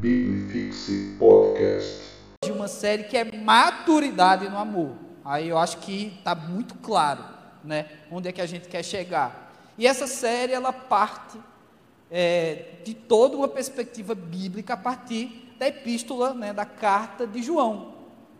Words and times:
Biblifixe 0.00 1.16
Podcast. 1.18 2.02
De 2.44 2.52
uma 2.52 2.68
série 2.68 3.02
que 3.04 3.16
é 3.16 3.24
maturidade 3.24 4.48
no 4.48 4.56
amor. 4.56 4.92
Aí 5.24 5.48
eu 5.48 5.58
acho 5.58 5.78
que 5.78 6.14
está 6.18 6.36
muito 6.36 6.76
claro, 6.76 7.24
né? 7.64 7.86
Onde 8.08 8.28
é 8.28 8.32
que 8.32 8.40
a 8.40 8.46
gente 8.46 8.68
quer 8.68 8.84
chegar. 8.84 9.52
E 9.76 9.88
essa 9.88 10.06
série 10.06 10.52
ela 10.52 10.72
parte 10.72 11.36
é, 12.08 12.76
de 12.84 12.94
toda 12.94 13.36
uma 13.36 13.48
perspectiva 13.48 14.14
bíblica 14.14 14.74
a 14.74 14.76
partir 14.76 15.52
da 15.58 15.66
epístola, 15.66 16.32
né, 16.32 16.52
da 16.52 16.64
carta 16.64 17.26
de 17.26 17.42
João. 17.42 17.94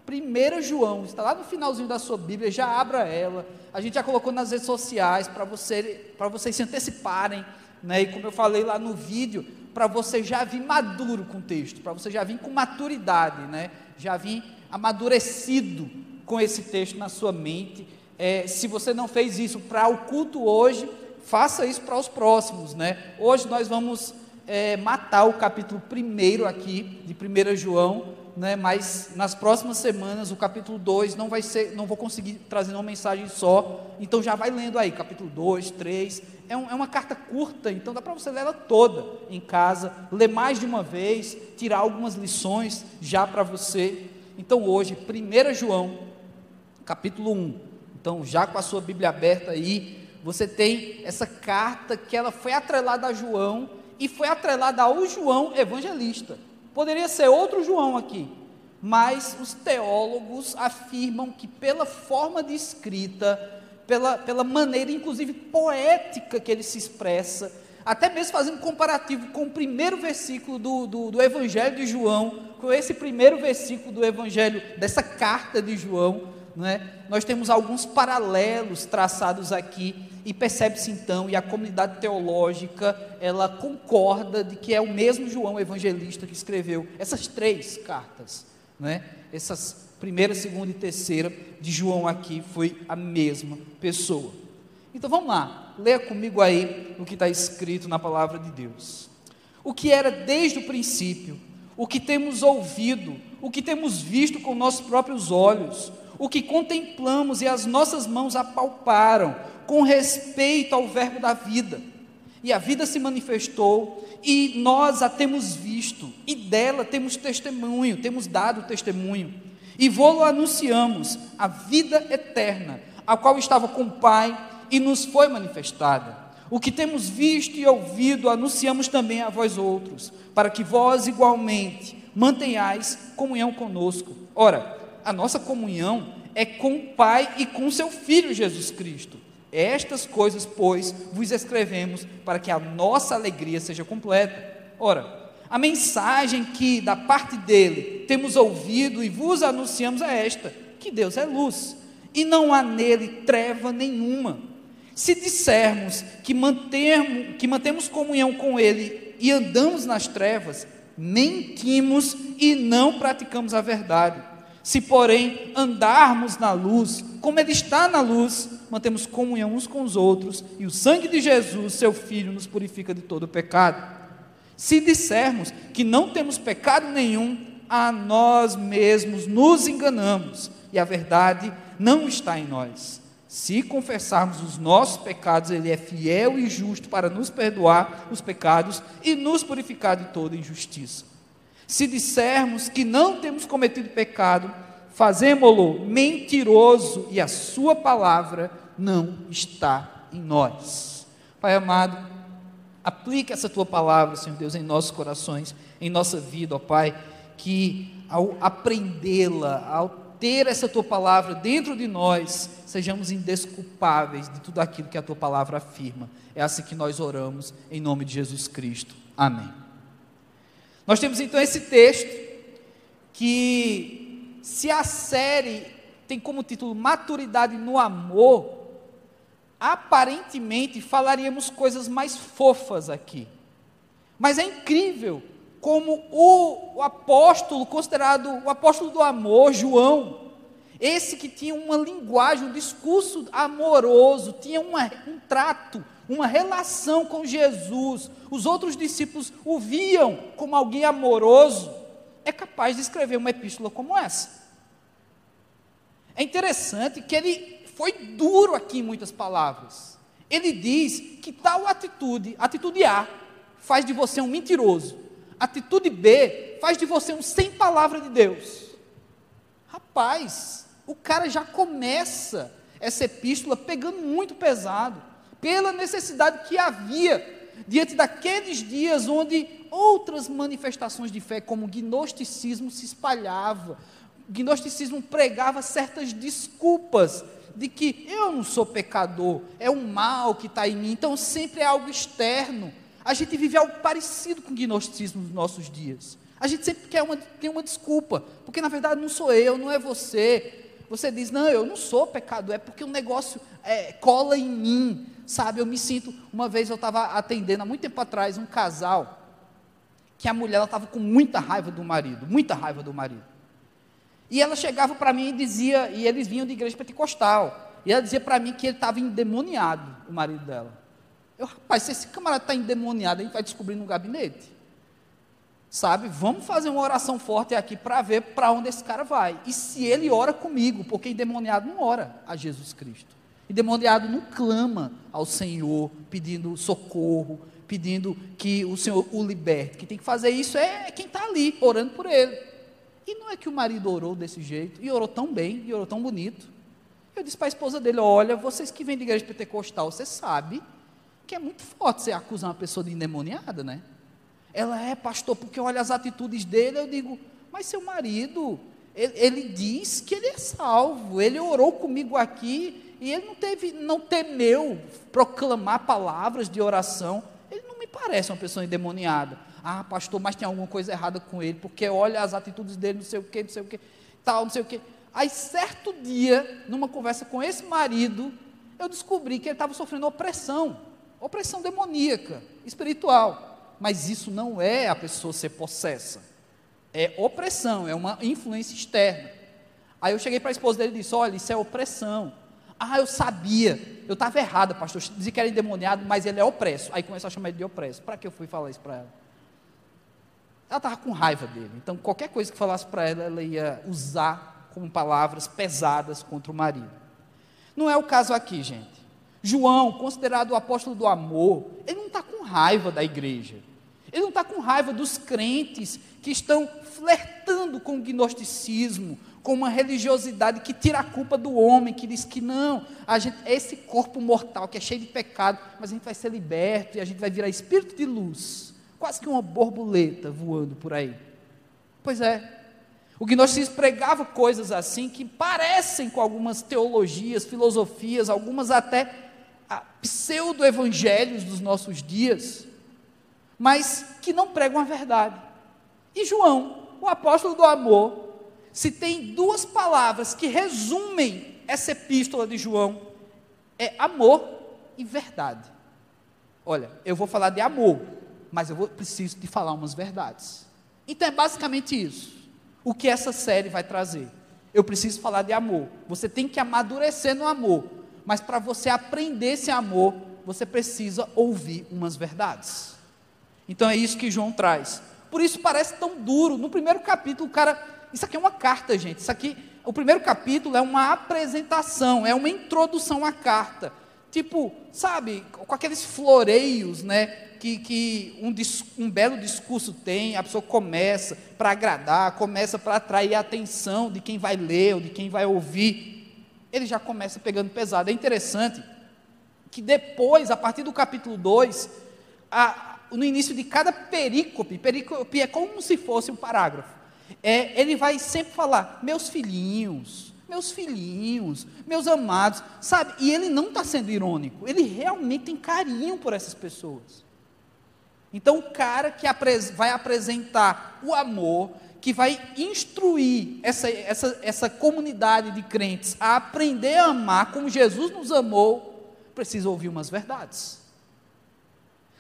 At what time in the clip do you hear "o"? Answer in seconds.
11.39-11.43, 19.89-19.99, 25.25-25.35, 30.31-30.37, 69.45-69.51, 84.81-84.93, 96.99-97.05, 99.63-99.75, 100.59-100.67, 101.77-101.87, 103.41-103.51, 106.19-106.29, 123.83-123.91, 126.51-126.59, 136.75-136.87, 170.67-170.71, 236.11-236.77, 236.77-236.83, 238.45-238.51, 249.45-249.59, 270.89-270.95, 281.67-281.69, 284.29-284.33, 294.53-294.55, 302.85-302.87, 320.09-320.13, 338.65-338.77, 339.13-339.23, 343.49-343.53, 373.19-373.25, 373.63-373.65, 374.63-374.65, 406.53-406.55, 407.97-408.03, 410.51-410.57, 417.99-418.03, 433.19-433.27, 447.01-447.09, 462.85-462.95, 477.49-477.53, 479.85-479.93, 518.59-518.71, 521.03-521.15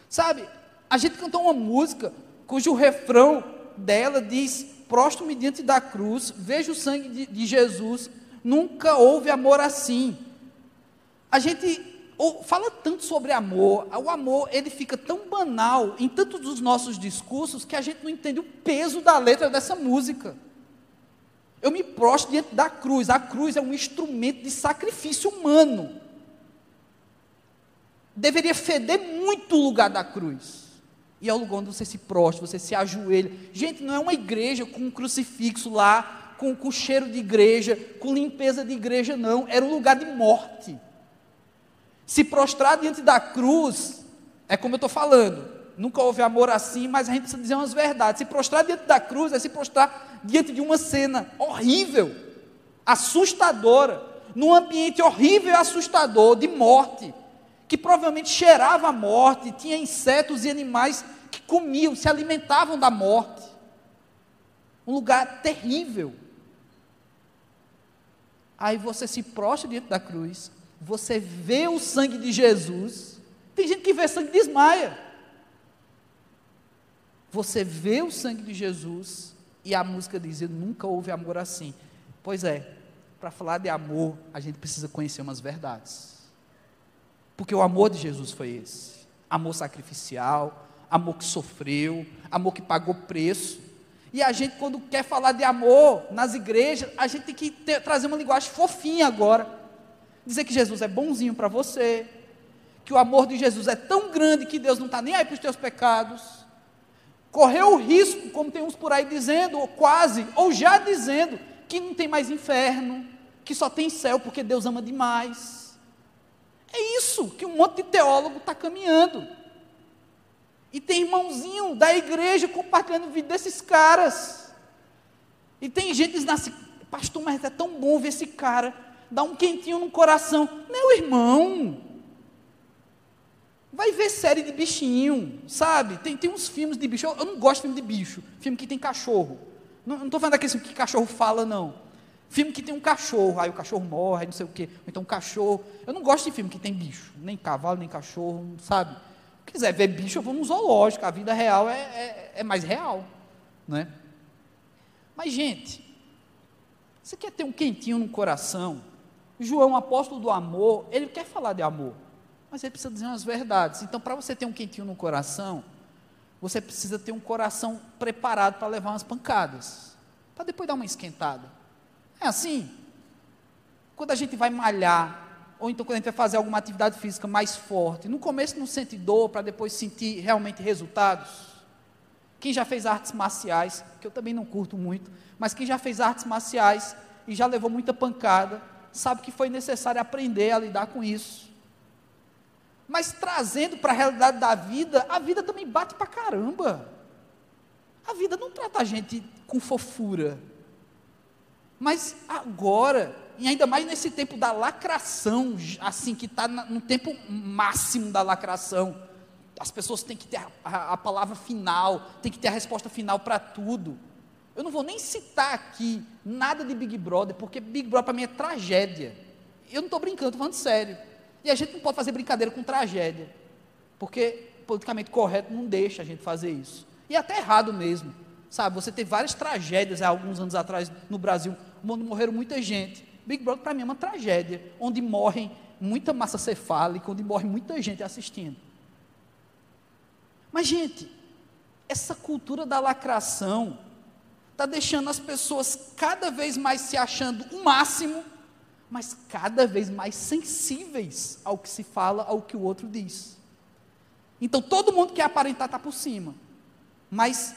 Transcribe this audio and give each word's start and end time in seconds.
Sabe, 0.08 0.48
a 0.88 0.96
gente 0.96 1.18
cantou 1.18 1.42
uma 1.42 1.52
música 1.52 2.12
cujo 2.46 2.72
refrão 2.74 3.44
dela 3.76 4.22
diz: 4.22 4.66
Prostro-me 4.88 5.34
diante 5.34 5.62
da 5.62 5.80
cruz, 5.80 6.32
vejo 6.36 6.72
o 6.72 6.74
sangue 6.74 7.08
de, 7.08 7.26
de 7.26 7.46
Jesus, 7.46 8.10
nunca 8.42 8.96
houve 8.96 9.30
amor 9.30 9.60
assim. 9.60 10.16
A 11.30 11.38
gente 11.38 11.87
fala 12.44 12.70
tanto 12.70 13.04
sobre 13.04 13.30
amor, 13.30 13.86
o 13.96 14.10
amor 14.10 14.48
ele 14.50 14.70
fica 14.70 14.96
tão 14.96 15.28
banal 15.28 15.94
em 15.98 16.08
tantos 16.08 16.40
dos 16.40 16.60
nossos 16.60 16.98
discursos 16.98 17.64
que 17.64 17.76
a 17.76 17.80
gente 17.80 18.02
não 18.02 18.10
entende 18.10 18.40
o 18.40 18.44
peso 18.44 19.00
da 19.00 19.18
letra 19.18 19.48
dessa 19.48 19.76
música. 19.76 20.36
Eu 21.62 21.70
me 21.70 21.82
prostro 21.82 22.32
diante 22.32 22.54
da 22.54 22.68
cruz, 22.68 23.08
a 23.08 23.18
cruz 23.18 23.56
é 23.56 23.60
um 23.60 23.72
instrumento 23.72 24.42
de 24.42 24.50
sacrifício 24.50 25.30
humano. 25.30 26.00
Deveria 28.14 28.54
feder 28.54 29.00
muito 29.00 29.56
o 29.56 29.62
lugar 29.62 29.88
da 29.88 30.02
cruz. 30.02 30.66
E 31.20 31.28
é 31.28 31.34
o 31.34 31.38
lugar 31.38 31.58
onde 31.58 31.72
você 31.72 31.84
se 31.84 31.98
prostra, 31.98 32.46
você 32.46 32.58
se 32.58 32.74
ajoelha. 32.74 33.30
Gente, 33.52 33.82
não 33.82 33.94
é 33.94 33.98
uma 33.98 34.12
igreja 34.12 34.66
com 34.66 34.82
um 34.82 34.90
crucifixo 34.90 35.70
lá, 35.70 36.34
com, 36.38 36.54
com 36.54 36.70
cheiro 36.70 37.10
de 37.10 37.18
igreja, 37.18 37.76
com 38.00 38.14
limpeza 38.14 38.64
de 38.64 38.72
igreja, 38.72 39.16
não. 39.16 39.46
Era 39.48 39.64
um 39.64 39.70
lugar 39.70 39.96
de 39.96 40.04
morte. 40.04 40.76
Se 42.08 42.24
prostrar 42.24 42.78
diante 42.78 43.02
da 43.02 43.20
cruz, 43.20 44.02
é 44.48 44.56
como 44.56 44.72
eu 44.72 44.78
estou 44.78 44.88
falando, 44.88 45.46
nunca 45.76 46.00
houve 46.00 46.22
amor 46.22 46.48
assim, 46.48 46.88
mas 46.88 47.06
a 47.06 47.12
gente 47.12 47.24
precisa 47.24 47.42
dizer 47.42 47.54
umas 47.54 47.74
verdades. 47.74 48.20
Se 48.20 48.24
prostrar 48.24 48.64
diante 48.64 48.84
da 48.84 48.98
cruz 48.98 49.30
é 49.30 49.38
se 49.38 49.50
prostrar 49.50 50.18
diante 50.24 50.50
de 50.50 50.62
uma 50.62 50.78
cena 50.78 51.30
horrível, 51.38 52.16
assustadora, 52.86 54.02
num 54.34 54.54
ambiente 54.54 55.02
horrível 55.02 55.50
e 55.50 55.54
assustador 55.54 56.34
de 56.36 56.48
morte, 56.48 57.12
que 57.68 57.76
provavelmente 57.76 58.30
cheirava 58.30 58.88
a 58.88 58.92
morte, 58.92 59.52
tinha 59.52 59.76
insetos 59.76 60.46
e 60.46 60.50
animais 60.50 61.04
que 61.30 61.42
comiam, 61.42 61.94
se 61.94 62.08
alimentavam 62.08 62.78
da 62.78 62.90
morte. 62.90 63.42
Um 64.86 64.94
lugar 64.94 65.42
terrível. 65.42 66.14
Aí 68.56 68.78
você 68.78 69.06
se 69.06 69.22
prostra 69.22 69.68
diante 69.68 69.88
da 69.88 70.00
cruz, 70.00 70.50
você 70.80 71.18
vê 71.18 71.68
o 71.68 71.78
sangue 71.78 72.18
de 72.18 72.32
Jesus. 72.32 73.20
Tem 73.54 73.66
gente 73.66 73.82
que 73.82 73.92
vê 73.92 74.06
sangue 74.06 74.28
e 74.28 74.32
desmaia. 74.32 74.98
Você 77.30 77.64
vê 77.64 78.02
o 78.02 78.10
sangue 78.10 78.42
de 78.42 78.54
Jesus 78.54 79.34
e 79.64 79.74
a 79.74 79.82
música 79.82 80.18
diz: 80.18 80.40
nunca 80.42 80.86
houve 80.86 81.10
amor 81.10 81.36
assim. 81.36 81.74
Pois 82.22 82.44
é, 82.44 82.74
para 83.20 83.30
falar 83.30 83.58
de 83.58 83.68
amor, 83.68 84.16
a 84.32 84.40
gente 84.40 84.58
precisa 84.58 84.88
conhecer 84.88 85.20
umas 85.20 85.40
verdades. 85.40 86.18
Porque 87.36 87.54
o 87.54 87.62
amor 87.62 87.90
de 87.90 87.98
Jesus 87.98 88.30
foi 88.30 88.50
esse: 88.50 89.06
amor 89.28 89.54
sacrificial, 89.54 90.68
amor 90.90 91.16
que 91.16 91.24
sofreu, 91.24 92.06
amor 92.30 92.54
que 92.54 92.62
pagou 92.62 92.94
preço. 92.94 93.60
E 94.12 94.22
a 94.22 94.32
gente, 94.32 94.56
quando 94.56 94.80
quer 94.80 95.02
falar 95.02 95.32
de 95.32 95.44
amor 95.44 96.04
nas 96.10 96.32
igrejas, 96.34 96.90
a 96.96 97.06
gente 97.06 97.24
tem 97.24 97.34
que 97.34 97.50
ter, 97.50 97.82
trazer 97.82 98.06
uma 98.06 98.16
linguagem 98.16 98.50
fofinha 98.50 99.06
agora. 99.06 99.57
Dizer 100.28 100.44
que 100.44 100.54
Jesus 100.54 100.80
é 100.80 100.86
bonzinho 100.86 101.34
para 101.34 101.48
você, 101.48 102.06
que 102.84 102.92
o 102.92 102.98
amor 102.98 103.26
de 103.26 103.36
Jesus 103.36 103.66
é 103.66 103.74
tão 103.74 104.12
grande 104.12 104.46
que 104.46 104.60
Deus 104.60 104.78
não 104.78 104.86
está 104.86 105.02
nem 105.02 105.16
aí 105.16 105.24
para 105.24 105.34
os 105.34 105.40
teus 105.40 105.56
pecados 105.56 106.38
correu 107.30 107.74
o 107.74 107.76
risco, 107.76 108.30
como 108.30 108.50
tem 108.50 108.62
uns 108.62 108.74
por 108.74 108.92
aí 108.92 109.04
dizendo, 109.04 109.58
ou 109.58 109.68
quase, 109.68 110.26
ou 110.34 110.52
já 110.52 110.78
dizendo, 110.78 111.38
que 111.68 111.78
não 111.80 111.94
tem 111.94 112.08
mais 112.08 112.30
inferno, 112.30 113.06
que 113.44 113.54
só 113.54 113.68
tem 113.68 113.90
céu 113.90 114.18
porque 114.18 114.42
Deus 114.42 114.66
ama 114.66 114.80
demais. 114.82 115.78
É 116.72 116.96
isso 116.96 117.30
que 117.30 117.46
um 117.46 117.56
monte 117.56 117.76
de 117.76 117.84
teólogo 117.84 118.38
está 118.38 118.54
caminhando. 118.54 119.26
E 120.72 120.80
tem 120.80 121.02
irmãozinho 121.02 121.74
da 121.74 121.94
igreja 121.94 122.46
compartilhando 122.48 123.06
o 123.06 123.10
vídeo 123.10 123.28
desses 123.28 123.60
caras. 123.60 124.52
E 125.60 125.68
tem 125.68 125.94
gente 125.94 126.12
dizendo 126.12 126.32
assim, 126.32 126.54
pastor, 126.90 127.22
mas 127.22 127.42
é 127.42 127.50
tão 127.50 127.68
bom 127.78 127.98
ver 127.98 128.08
esse 128.08 128.26
cara, 128.26 128.74
dá 129.10 129.22
um 129.22 129.34
quentinho 129.34 129.78
no 129.78 129.90
coração. 129.90 130.48
Meu 130.68 130.96
irmão, 130.96 131.78
Vai 133.78 133.92
ver 133.92 134.10
série 134.10 134.42
de 134.42 134.50
bichinho, 134.50 135.40
sabe? 135.46 135.98
Tem, 135.98 136.16
tem 136.16 136.28
uns 136.28 136.48
filmes 136.48 136.76
de 136.76 136.88
bicho. 136.88 137.06
Eu, 137.06 137.14
eu 137.16 137.24
não 137.24 137.38
gosto 137.38 137.58
de 137.58 137.68
filme 137.68 137.80
de 137.80 137.86
bicho. 137.86 138.24
Filme 138.40 138.56
que 138.56 138.66
tem 138.66 138.76
cachorro. 138.76 139.38
Não 139.86 140.06
estou 140.06 140.18
falando 140.18 140.32
daquele 140.32 140.58
que 140.58 140.74
cachorro 140.74 141.06
fala, 141.06 141.46
não. 141.46 141.74
Filme 142.28 142.50
que 142.50 142.60
tem 142.60 142.74
um 142.74 142.80
cachorro, 142.80 143.38
aí 143.40 143.48
o 143.48 143.52
cachorro 143.52 143.84
morre, 143.84 144.26
não 144.26 144.32
sei 144.32 144.44
o 144.44 144.48
quê. 144.48 144.68
Ou 144.78 144.84
então 144.88 145.02
um 145.02 145.06
cachorro. 145.06 145.62
Eu 145.86 145.94
não 145.94 146.02
gosto 146.02 146.24
de 146.24 146.32
filme 146.32 146.50
que 146.50 146.58
tem 146.58 146.74
bicho. 146.74 147.12
Nem 147.18 147.36
cavalo, 147.36 147.78
nem 147.78 147.88
cachorro, 147.88 148.56
sabe? 148.58 148.96
Se 149.46 149.52
quiser 149.52 149.72
ver 149.72 149.86
bicho, 149.86 150.18
eu 150.18 150.22
vou 150.22 150.34
no 150.34 150.44
zoológico. 150.44 151.06
A 151.06 151.12
vida 151.12 151.32
real 151.32 151.70
é, 151.70 151.78
é, 151.78 152.32
é 152.36 152.42
mais 152.42 152.64
real. 152.64 153.04
Né? 153.66 153.86
Mas, 155.14 155.32
gente, 155.32 155.84
você 157.00 157.16
quer 157.16 157.30
ter 157.30 157.44
um 157.44 157.52
quentinho 157.52 157.98
no 157.98 158.08
coração? 158.08 158.82
João, 159.40 159.76
apóstolo 159.76 160.20
do 160.20 160.30
amor, 160.30 160.86
ele 160.90 161.06
quer 161.06 161.24
falar 161.24 161.52
de 161.52 161.62
amor 161.62 161.94
mas 162.50 162.64
ele 162.64 162.70
precisa 162.70 162.92
dizer 162.92 163.06
umas 163.06 163.24
verdades. 163.24 163.82
Então, 163.82 164.00
para 164.00 164.14
você 164.14 164.34
ter 164.34 164.46
um 164.46 164.52
quentinho 164.52 164.86
no 164.86 164.94
coração, 164.94 165.62
você 166.40 166.60
precisa 166.60 166.98
ter 166.98 167.12
um 167.12 167.20
coração 167.20 167.80
preparado 167.98 168.58
para 168.58 168.68
levar 168.68 168.90
umas 168.90 169.02
pancadas, 169.02 169.96
para 170.34 170.44
depois 170.44 170.66
dar 170.66 170.74
uma 170.74 170.84
esquentada. 170.84 171.50
É 172.20 172.26
assim. 172.26 172.70
Quando 173.96 174.12
a 174.12 174.14
gente 174.14 174.36
vai 174.36 174.48
malhar, 174.48 175.26
ou 175.58 175.68
então 175.68 175.84
quando 175.84 175.94
a 175.94 175.96
gente 175.96 176.04
vai 176.04 176.14
fazer 176.14 176.36
alguma 176.36 176.58
atividade 176.58 176.98
física 176.98 177.26
mais 177.26 177.56
forte, 177.56 178.08
no 178.08 178.18
começo 178.18 178.58
não 178.58 178.66
sente 178.66 178.96
dor, 178.96 179.28
para 179.28 179.42
depois 179.42 179.72
sentir 179.72 180.20
realmente 180.20 180.62
resultados. 180.62 181.48
Quem 182.38 182.52
já 182.52 182.64
fez 182.64 182.86
artes 182.86 183.10
marciais, 183.12 183.84
que 184.00 184.06
eu 184.06 184.10
também 184.10 184.32
não 184.32 184.44
curto 184.44 184.78
muito, 184.78 185.10
mas 185.38 185.52
quem 185.52 185.66
já 185.66 185.76
fez 185.76 186.00
artes 186.00 186.24
marciais 186.24 186.96
e 187.26 187.34
já 187.34 187.46
levou 187.46 187.68
muita 187.68 187.92
pancada, 187.92 188.62
sabe 188.92 189.22
que 189.22 189.30
foi 189.30 189.48
necessário 189.48 190.00
aprender 190.00 190.50
a 190.50 190.58
lidar 190.58 190.86
com 190.88 191.02
isso. 191.02 191.48
Mas 192.88 193.12
trazendo 193.12 193.76
para 193.76 193.92
a 193.92 193.96
realidade 193.96 194.38
da 194.38 194.54
vida, 194.54 195.04
a 195.08 195.18
vida 195.18 195.42
também 195.42 195.66
bate 195.66 195.94
para 195.94 196.06
caramba. 196.06 196.88
A 198.06 198.14
vida 198.14 198.36
não 198.36 198.50
trata 198.50 198.80
a 198.80 198.84
gente 198.84 199.22
com 199.46 199.60
fofura. 199.60 200.38
Mas 201.78 202.16
agora, 202.26 203.14
e 203.36 203.46
ainda 203.46 203.66
mais 203.66 203.86
nesse 203.86 204.10
tempo 204.10 204.36
da 204.36 204.50
lacração, 204.50 205.56
assim, 205.80 206.14
que 206.14 206.26
está 206.26 206.48
no 206.48 206.80
tempo 206.80 207.14
máximo 207.28 208.10
da 208.10 208.22
lacração, 208.22 208.96
as 209.60 209.70
pessoas 209.70 210.02
têm 210.02 210.16
que 210.16 210.26
ter 210.26 210.38
a, 210.38 210.48
a, 210.64 210.92
a 210.94 210.96
palavra 210.96 211.36
final, 211.36 212.00
têm 212.22 212.32
que 212.32 212.38
ter 212.38 212.48
a 212.48 212.52
resposta 212.52 212.88
final 212.88 213.18
para 213.18 213.38
tudo. 213.38 213.98
Eu 214.58 214.64
não 214.64 214.72
vou 214.72 214.82
nem 214.82 214.98
citar 214.98 215.54
aqui 215.54 216.02
nada 216.24 216.64
de 216.64 216.74
Big 216.74 216.98
Brother, 216.98 217.32
porque 217.32 217.60
Big 217.60 217.88
Brother 217.88 218.06
para 218.06 218.12
mim 218.12 218.24
é 218.24 218.26
tragédia. 218.26 219.14
Eu 219.70 219.82
não 219.82 219.86
estou 219.86 220.00
brincando, 220.00 220.30
estou 220.30 220.38
falando 220.40 220.54
sério. 220.54 220.98
E 221.44 221.50
a 221.50 221.54
gente 221.54 221.74
não 221.74 221.78
pode 221.78 221.94
fazer 221.94 222.10
brincadeira 222.10 222.50
com 222.50 222.60
tragédia, 222.60 223.32
porque 224.00 224.48
politicamente 224.66 225.12
correto 225.12 225.54
não 225.54 225.64
deixa 225.64 226.02
a 226.02 226.04
gente 226.04 226.24
fazer 226.24 226.50
isso. 226.50 226.84
E 227.08 227.14
é 227.14 227.18
até 227.20 227.38
errado 227.38 227.72
mesmo. 227.72 228.12
Sabe, 228.50 228.74
você 228.74 228.90
teve 228.90 229.08
várias 229.08 229.32
tragédias 229.32 230.02
há 230.02 230.08
alguns 230.08 230.40
anos 230.40 230.56
atrás 230.56 230.90
no 231.08 231.18
Brasil, 231.18 231.54
onde 231.88 232.02
morreram 232.02 232.32
muita 232.32 232.60
gente. 232.60 233.06
Big 233.24 233.44
Brother 233.44 233.62
para 233.62 233.72
mim 233.72 233.82
é 233.82 233.84
uma 233.84 233.94
tragédia, 233.94 234.60
onde 234.80 235.00
morrem 235.00 235.52
muita 235.80 236.12
massa 236.12 236.36
cefálica, 236.36 237.08
onde 237.12 237.22
morre 237.22 237.44
muita 237.44 237.80
gente 237.80 238.02
assistindo. 238.02 238.56
Mas, 240.50 240.66
gente, 240.66 241.08
essa 241.88 242.12
cultura 242.12 242.66
da 242.66 242.80
lacração 242.80 243.86
está 244.58 244.66
deixando 244.66 245.08
as 245.08 245.20
pessoas 245.20 245.92
cada 245.96 246.30
vez 246.30 246.56
mais 246.56 246.80
se 246.80 246.96
achando 246.96 247.44
o 247.54 247.62
máximo 247.62 248.24
mas 248.90 249.16
cada 249.28 249.66
vez 249.66 249.90
mais 249.90 250.14
sensíveis 250.14 251.38
ao 251.44 251.58
que 251.58 251.68
se 251.68 251.82
fala, 251.82 252.24
ao 252.24 252.40
que 252.40 252.56
o 252.56 252.60
outro 252.60 252.88
diz. 252.88 253.36
Então 254.40 254.62
todo 254.62 254.92
mundo 254.92 255.12
quer 255.12 255.22
aparentar 255.22 255.66
estar 255.66 255.78
tá 255.78 255.82
por 255.82 255.92
cima, 255.92 256.34
mas 257.10 257.56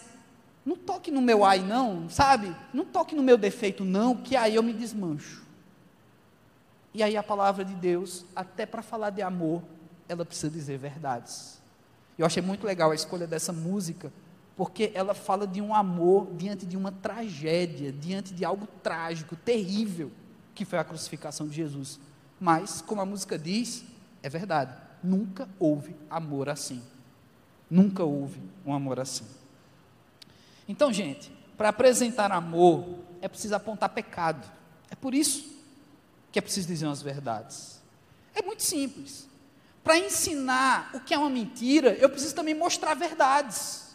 não 0.65 0.75
toque 0.75 1.09
no 1.09 1.21
meu 1.21 1.45
ai 1.45 1.59
não, 1.59 2.09
sabe? 2.09 2.55
Não 2.73 2.83
toque 2.83 3.15
no 3.15 3.23
meu 3.23 3.37
defeito 3.37 3.85
não, 3.85 4.15
que 4.15 4.35
aí 4.35 4.55
eu 4.55 4.63
me 4.63 4.73
desmancho. 4.73 5.43
E 6.93 7.01
aí 7.01 7.15
a 7.15 7.23
palavra 7.23 7.63
de 7.63 7.73
Deus, 7.73 8.25
até 8.35 8.65
para 8.65 8.81
falar 8.81 9.11
de 9.11 9.21
amor, 9.21 9.63
ela 10.09 10.25
precisa 10.25 10.49
dizer 10.49 10.77
verdades. 10.77 11.61
Eu 12.17 12.25
achei 12.25 12.43
muito 12.43 12.65
legal 12.65 12.91
a 12.91 12.95
escolha 12.95 13.25
dessa 13.25 13.53
música, 13.53 14.11
porque 14.55 14.91
ela 14.93 15.13
fala 15.13 15.47
de 15.47 15.61
um 15.61 15.73
amor 15.73 16.27
diante 16.35 16.65
de 16.65 16.77
uma 16.77 16.91
tragédia, 16.91 17.91
diante 17.91 18.33
de 18.33 18.45
algo 18.45 18.67
trágico, 18.83 19.35
terrível 19.35 20.11
que 20.53 20.65
foi 20.65 20.77
a 20.77 20.83
crucificação 20.83 21.47
de 21.47 21.55
Jesus. 21.55 21.99
Mas, 22.39 22.81
como 22.81 23.01
a 23.01 23.05
música 23.05 23.37
diz, 23.37 23.83
é 24.21 24.29
verdade. 24.29 24.75
Nunca 25.03 25.47
houve 25.59 25.95
amor 26.09 26.49
assim. 26.49 26.83
Nunca 27.69 28.03
houve 28.03 28.41
um 28.65 28.73
amor 28.73 28.99
assim. 28.99 29.25
Então, 30.67 30.91
gente, 30.91 31.31
para 31.57 31.69
apresentar 31.69 32.31
amor, 32.31 32.99
é 33.21 33.27
preciso 33.27 33.55
apontar 33.55 33.89
pecado. 33.89 34.49
É 34.89 34.95
por 34.95 35.13
isso 35.13 35.51
que 36.31 36.39
é 36.39 36.41
preciso 36.41 36.67
dizer 36.67 36.87
as 36.87 37.01
verdades. 37.01 37.81
É 38.33 38.41
muito 38.41 38.63
simples. 38.63 39.27
Para 39.83 39.97
ensinar 39.97 40.91
o 40.93 40.99
que 40.99 41.13
é 41.13 41.17
uma 41.17 41.29
mentira, 41.29 41.93
eu 41.95 42.09
preciso 42.09 42.35
também 42.35 42.53
mostrar 42.53 42.93
verdades. 42.93 43.90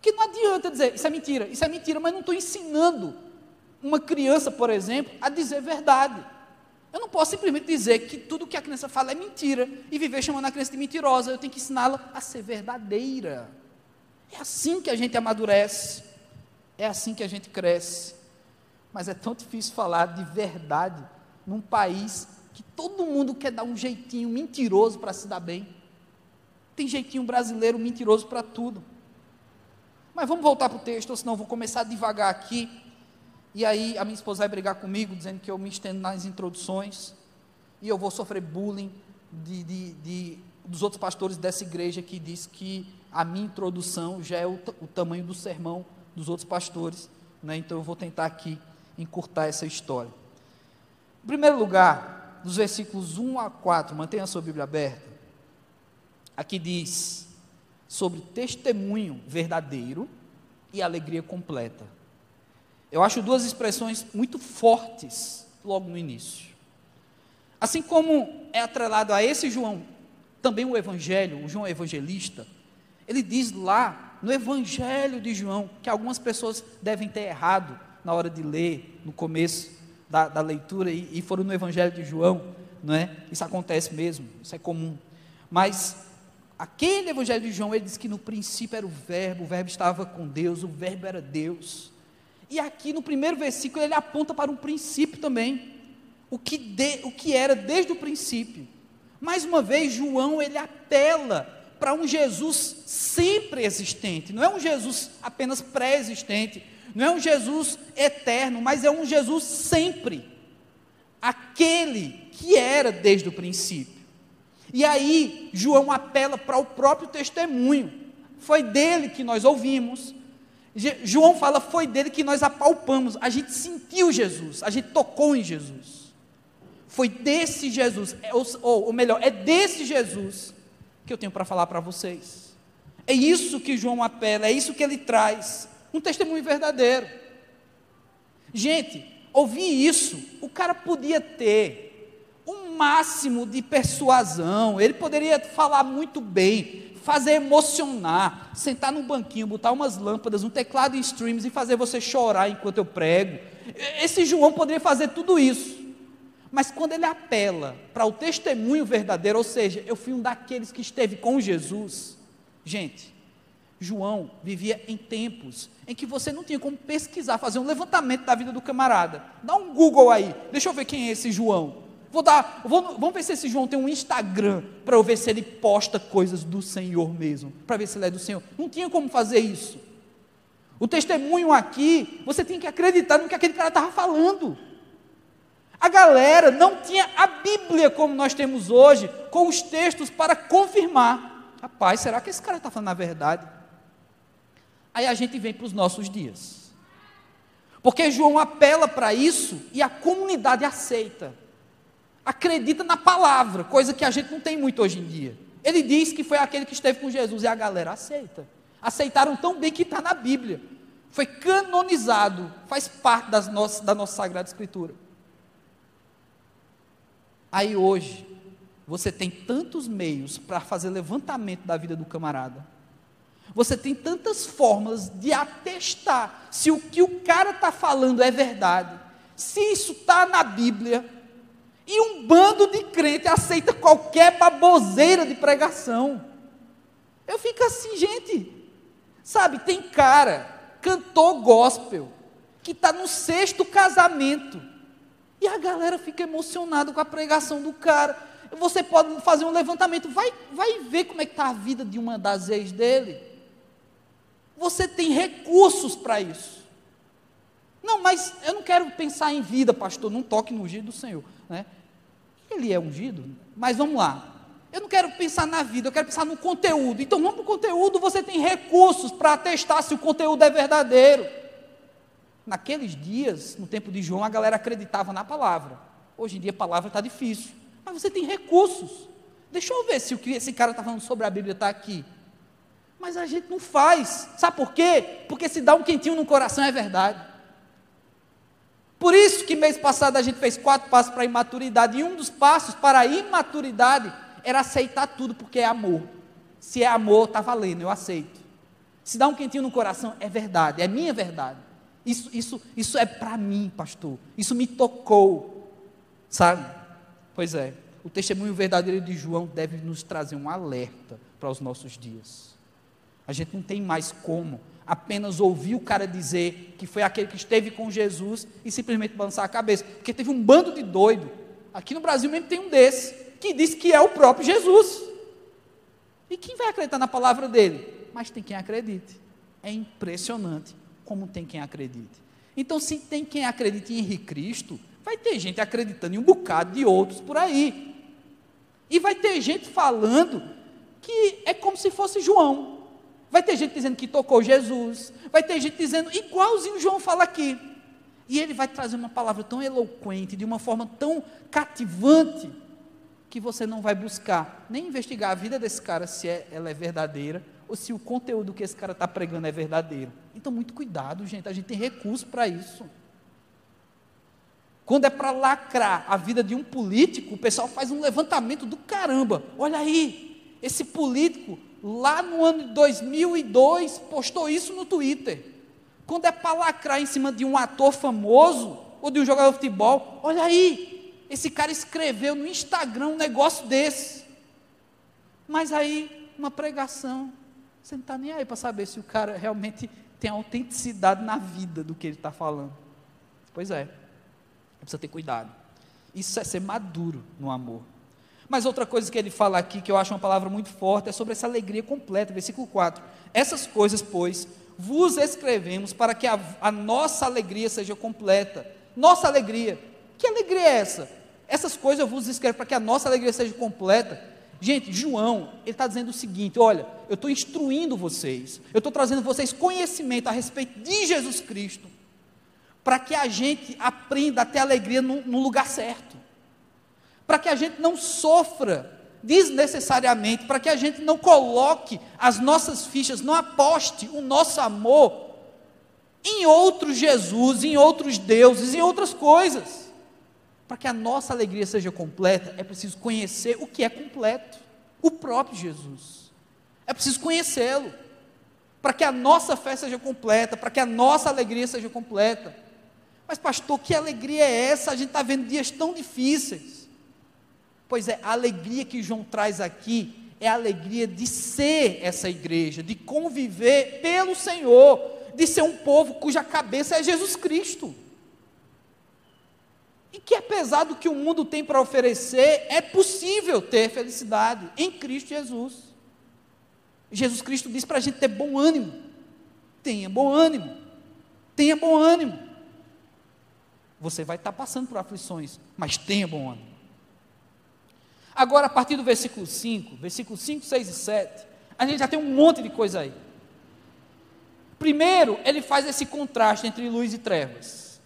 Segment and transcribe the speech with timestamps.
[0.00, 3.14] Que não adianta dizer, isso é mentira, isso é mentira, mas não estou ensinando
[3.82, 6.24] uma criança, por exemplo, a dizer verdade.
[6.92, 10.22] Eu não posso simplesmente dizer que tudo que a criança fala é mentira e viver
[10.22, 11.30] chamando a criança de mentirosa.
[11.30, 13.48] Eu tenho que ensiná-la a ser verdadeira.
[14.32, 16.02] É assim que a gente amadurece.
[16.76, 18.14] É assim que a gente cresce.
[18.92, 21.02] Mas é tão difícil falar de verdade
[21.46, 25.68] num país que todo mundo quer dar um jeitinho mentiroso para se dar bem.
[26.74, 28.82] Tem jeitinho brasileiro mentiroso para tudo.
[30.14, 32.68] Mas vamos voltar para o texto, senão vou começar devagar aqui.
[33.54, 37.14] E aí a minha esposa vai brigar comigo, dizendo que eu me estendo nas introduções,
[37.82, 38.92] e eu vou sofrer bullying
[39.32, 44.36] de, de, de dos outros pastores dessa igreja que diz que a minha introdução já
[44.36, 47.08] é o, o tamanho do sermão dos outros pastores,
[47.42, 47.56] né?
[47.56, 48.58] então eu vou tentar aqui
[48.98, 50.10] encurtar essa história.
[51.24, 55.08] Em primeiro lugar, dos versículos 1 a 4, mantenha a sua Bíblia aberta.
[56.36, 57.26] Aqui diz
[57.90, 60.08] sobre testemunho verdadeiro
[60.72, 61.84] e alegria completa.
[62.92, 66.50] Eu acho duas expressões muito fortes logo no início.
[67.60, 69.82] Assim como é atrelado a esse João,
[70.40, 72.46] também o Evangelho, o João Evangelista,
[73.08, 78.30] ele diz lá no Evangelho de João que algumas pessoas devem ter errado na hora
[78.30, 79.68] de ler, no começo
[80.08, 82.54] da, da leitura, e, e foram no Evangelho de João,
[82.84, 83.10] não é?
[83.32, 84.96] Isso acontece mesmo, isso é comum.
[85.50, 86.08] Mas
[86.60, 90.04] aquele Evangelho de João, ele diz que no princípio era o Verbo, o Verbo estava
[90.04, 91.90] com Deus, o Verbo era Deus.
[92.50, 95.72] E aqui no primeiro versículo ele aponta para um princípio também
[96.28, 98.68] o que, de, o que era desde o princípio.
[99.18, 101.44] Mais uma vez, João ele apela
[101.78, 106.62] para um Jesus sempre existente, não é um Jesus apenas pré-existente,
[106.94, 110.28] não é um Jesus eterno, mas é um Jesus sempre,
[111.22, 113.99] aquele que era desde o princípio.
[114.72, 117.92] E aí, João apela para o próprio testemunho,
[118.38, 120.14] foi dele que nós ouvimos,
[121.02, 125.42] João fala, foi dele que nós apalpamos, a gente sentiu Jesus, a gente tocou em
[125.42, 126.00] Jesus.
[126.86, 130.54] Foi desse Jesus, é, ou, ou melhor, é desse Jesus
[131.06, 132.50] que eu tenho para falar para vocês.
[133.06, 135.68] É isso que João apela, é isso que ele traz.
[135.92, 137.08] Um testemunho verdadeiro.
[138.54, 141.89] Gente, ouvir isso, o cara podia ter
[142.80, 149.98] máximo de persuasão, ele poderia falar muito bem, fazer emocionar, sentar num banquinho, botar umas
[149.98, 153.38] lâmpadas, um teclado em streams e fazer você chorar enquanto eu prego.
[154.02, 155.78] Esse João poderia fazer tudo isso.
[156.50, 160.80] Mas quando ele apela para o testemunho verdadeiro, ou seja, eu fui um daqueles que
[160.80, 162.16] esteve com Jesus,
[162.64, 163.14] gente,
[163.78, 168.34] João vivia em tempos em que você não tinha como pesquisar, fazer um levantamento da
[168.34, 169.22] vida do camarada.
[169.42, 171.89] Dá um Google aí, deixa eu ver quem é esse João.
[172.10, 175.30] Vou dar, vou, vamos ver se esse João tem um Instagram para eu ver se
[175.30, 178.42] ele posta coisas do Senhor mesmo, para ver se ele é do Senhor.
[178.58, 179.78] Não tinha como fazer isso.
[180.78, 184.58] O testemunho aqui, você tem que acreditar no que aquele cara estava falando.
[185.80, 191.54] A galera não tinha a Bíblia como nós temos hoje, com os textos para confirmar.
[191.62, 193.46] Rapaz, será que esse cara está falando a verdade?
[194.92, 196.70] Aí a gente vem para os nossos dias.
[197.82, 201.34] Porque João apela para isso e a comunidade aceita.
[202.24, 205.36] Acredita na palavra, coisa que a gente não tem muito hoje em dia.
[205.62, 208.46] Ele diz que foi aquele que esteve com Jesus e a galera aceita.
[208.80, 210.60] Aceitaram tão bem que está na Bíblia.
[211.10, 214.94] Foi canonizado, faz parte das nossas, da nossa Sagrada Escritura.
[217.50, 218.26] Aí hoje,
[218.86, 222.64] você tem tantos meios para fazer levantamento da vida do camarada.
[223.54, 228.98] Você tem tantas formas de atestar se o que o cara está falando é verdade,
[229.34, 231.04] se isso está na Bíblia,
[231.90, 236.24] e um bando de crente aceita qualquer baboseira de pregação.
[237.26, 238.70] Eu fico assim, gente,
[239.24, 242.08] sabe, tem cara, cantor gospel,
[242.62, 244.62] que está no sexto casamento,
[245.40, 248.16] e a galera fica emocionada com a pregação do cara.
[248.52, 251.98] Você pode fazer um levantamento, vai, vai ver como é que está a vida de
[251.98, 253.20] uma das ex dele.
[254.56, 256.60] Você tem recursos para isso.
[257.82, 261.24] Não, mas eu não quero pensar em vida, pastor, não toque no ungido do Senhor.
[261.48, 261.66] Né?
[262.50, 263.24] Ele é ungido,
[263.56, 264.26] mas vamos lá.
[264.72, 267.02] Eu não quero pensar na vida, eu quero pensar no conteúdo.
[267.02, 271.26] Então, vamos para o conteúdo, você tem recursos para atestar se o conteúdo é verdadeiro.
[272.46, 275.78] Naqueles dias, no tempo de João, a galera acreditava na palavra.
[276.16, 277.52] Hoje em dia a palavra está difícil.
[277.84, 279.08] Mas você tem recursos.
[279.50, 282.04] Deixa eu ver se o que esse cara está falando sobre a Bíblia está aqui.
[282.98, 284.28] Mas a gente não faz.
[284.36, 285.24] Sabe por quê?
[285.28, 287.29] Porque se dá um quentinho no coração é verdade.
[289.00, 291.98] Por isso que mês passado a gente fez quatro passos para a imaturidade.
[291.98, 294.12] E um dos passos para a imaturidade
[294.44, 296.02] era aceitar tudo, porque é amor.
[296.60, 298.38] Se é amor, está valendo, eu aceito.
[299.02, 301.58] Se dá um quentinho no coração, é verdade, é minha verdade.
[302.04, 304.18] Isso, isso, isso é para mim, pastor.
[304.36, 305.72] Isso me tocou.
[306.28, 306.64] Sabe?
[307.34, 307.72] Pois é.
[308.04, 312.54] O testemunho verdadeiro de João deve nos trazer um alerta para os nossos dias.
[313.26, 314.60] A gente não tem mais como
[314.90, 319.44] apenas ouvir o cara dizer que foi aquele que esteve com Jesus e simplesmente balançar
[319.44, 319.84] a cabeça.
[319.84, 321.30] Porque teve um bando de doido.
[321.72, 325.00] Aqui no Brasil mesmo tem um desse, que diz que é o próprio Jesus.
[326.28, 327.86] E quem vai acreditar na palavra dele?
[328.12, 329.14] Mas tem quem acredite.
[329.62, 330.74] É impressionante
[331.04, 332.20] como tem quem acredite.
[332.56, 336.72] Então, se tem quem acredite em Henrique Cristo, vai ter gente acreditando em um bocado
[336.72, 337.94] de outros por aí.
[338.90, 340.42] E vai ter gente falando
[341.00, 342.69] que é como se fosse João.
[343.30, 347.58] Vai ter gente dizendo que tocou Jesus, vai ter gente dizendo igualzinho João fala aqui.
[348.28, 352.50] E ele vai trazer uma palavra tão eloquente, de uma forma tão cativante,
[353.28, 356.74] que você não vai buscar nem investigar a vida desse cara se é, ela é
[356.74, 360.12] verdadeira ou se o conteúdo que esse cara está pregando é verdadeiro.
[360.34, 362.84] Então, muito cuidado, gente, a gente tem recurso para isso.
[364.84, 368.76] Quando é para lacrar a vida de um político, o pessoal faz um levantamento do
[368.76, 369.44] caramba.
[369.56, 375.44] Olha aí, esse político lá no ano de 2002 postou isso no Twitter.
[376.06, 379.56] Quando é para lacrar em cima de um ator famoso ou de um jogador de
[379.56, 384.24] futebol, olha aí, esse cara escreveu no Instagram um negócio desse.
[385.46, 387.32] Mas aí, uma pregação,
[387.82, 389.88] você não está nem aí para saber se o cara realmente
[390.18, 392.72] tem autenticidade na vida do que ele está falando.
[393.54, 393.88] Pois é,
[394.80, 395.50] precisa ter cuidado.
[396.14, 397.82] Isso é ser maduro no amor.
[398.50, 401.12] Mas outra coisa que ele fala aqui, que eu acho uma palavra muito forte, é
[401.12, 403.00] sobre essa alegria completa, versículo 4.
[403.32, 408.66] Essas coisas, pois, vos escrevemos para que a, a nossa alegria seja completa.
[408.96, 409.78] Nossa alegria.
[410.18, 411.08] Que alegria é essa?
[411.46, 414.20] Essas coisas eu vos escrevo para que a nossa alegria seja completa.
[414.60, 419.22] Gente, João, ele está dizendo o seguinte: olha, eu estou instruindo vocês, eu estou trazendo
[419.22, 421.86] vocês conhecimento a respeito de Jesus Cristo,
[422.82, 426.09] para que a gente aprenda a ter alegria no, no lugar certo,
[427.30, 428.90] para que a gente não sofra
[429.22, 435.30] desnecessariamente, para que a gente não coloque as nossas fichas, não aposte o nosso amor
[436.24, 439.92] em outros Jesus, em outros deuses, em outras coisas.
[440.66, 444.58] Para que a nossa alegria seja completa, é preciso conhecer o que é completo,
[445.00, 446.32] o próprio Jesus.
[446.84, 447.94] É preciso conhecê-lo.
[448.82, 452.52] Para que a nossa fé seja completa, para que a nossa alegria seja completa.
[453.28, 454.90] Mas, pastor, que alegria é essa?
[454.90, 456.79] A gente está vendo dias tão difíceis.
[457.90, 462.84] Pois é, a alegria que João traz aqui é a alegria de ser essa igreja,
[462.84, 465.00] de conviver pelo Senhor,
[465.34, 467.92] de ser um povo cuja cabeça é Jesus Cristo.
[470.12, 474.92] E que apesar do que o mundo tem para oferecer, é possível ter felicidade em
[474.92, 475.74] Cristo Jesus.
[477.10, 479.02] Jesus Cristo diz para a gente ter bom ânimo.
[479.82, 480.76] Tenha bom ânimo.
[481.56, 482.38] Tenha bom ânimo.
[484.00, 486.69] Você vai estar passando por aflições, mas tenha bom ânimo.
[488.40, 491.46] Agora, a partir do versículo 5, versículo 5, 6 e 7,
[491.78, 493.12] a gente já tem um monte de coisa aí.
[494.78, 498.00] Primeiro, ele faz esse contraste entre luz e trevas.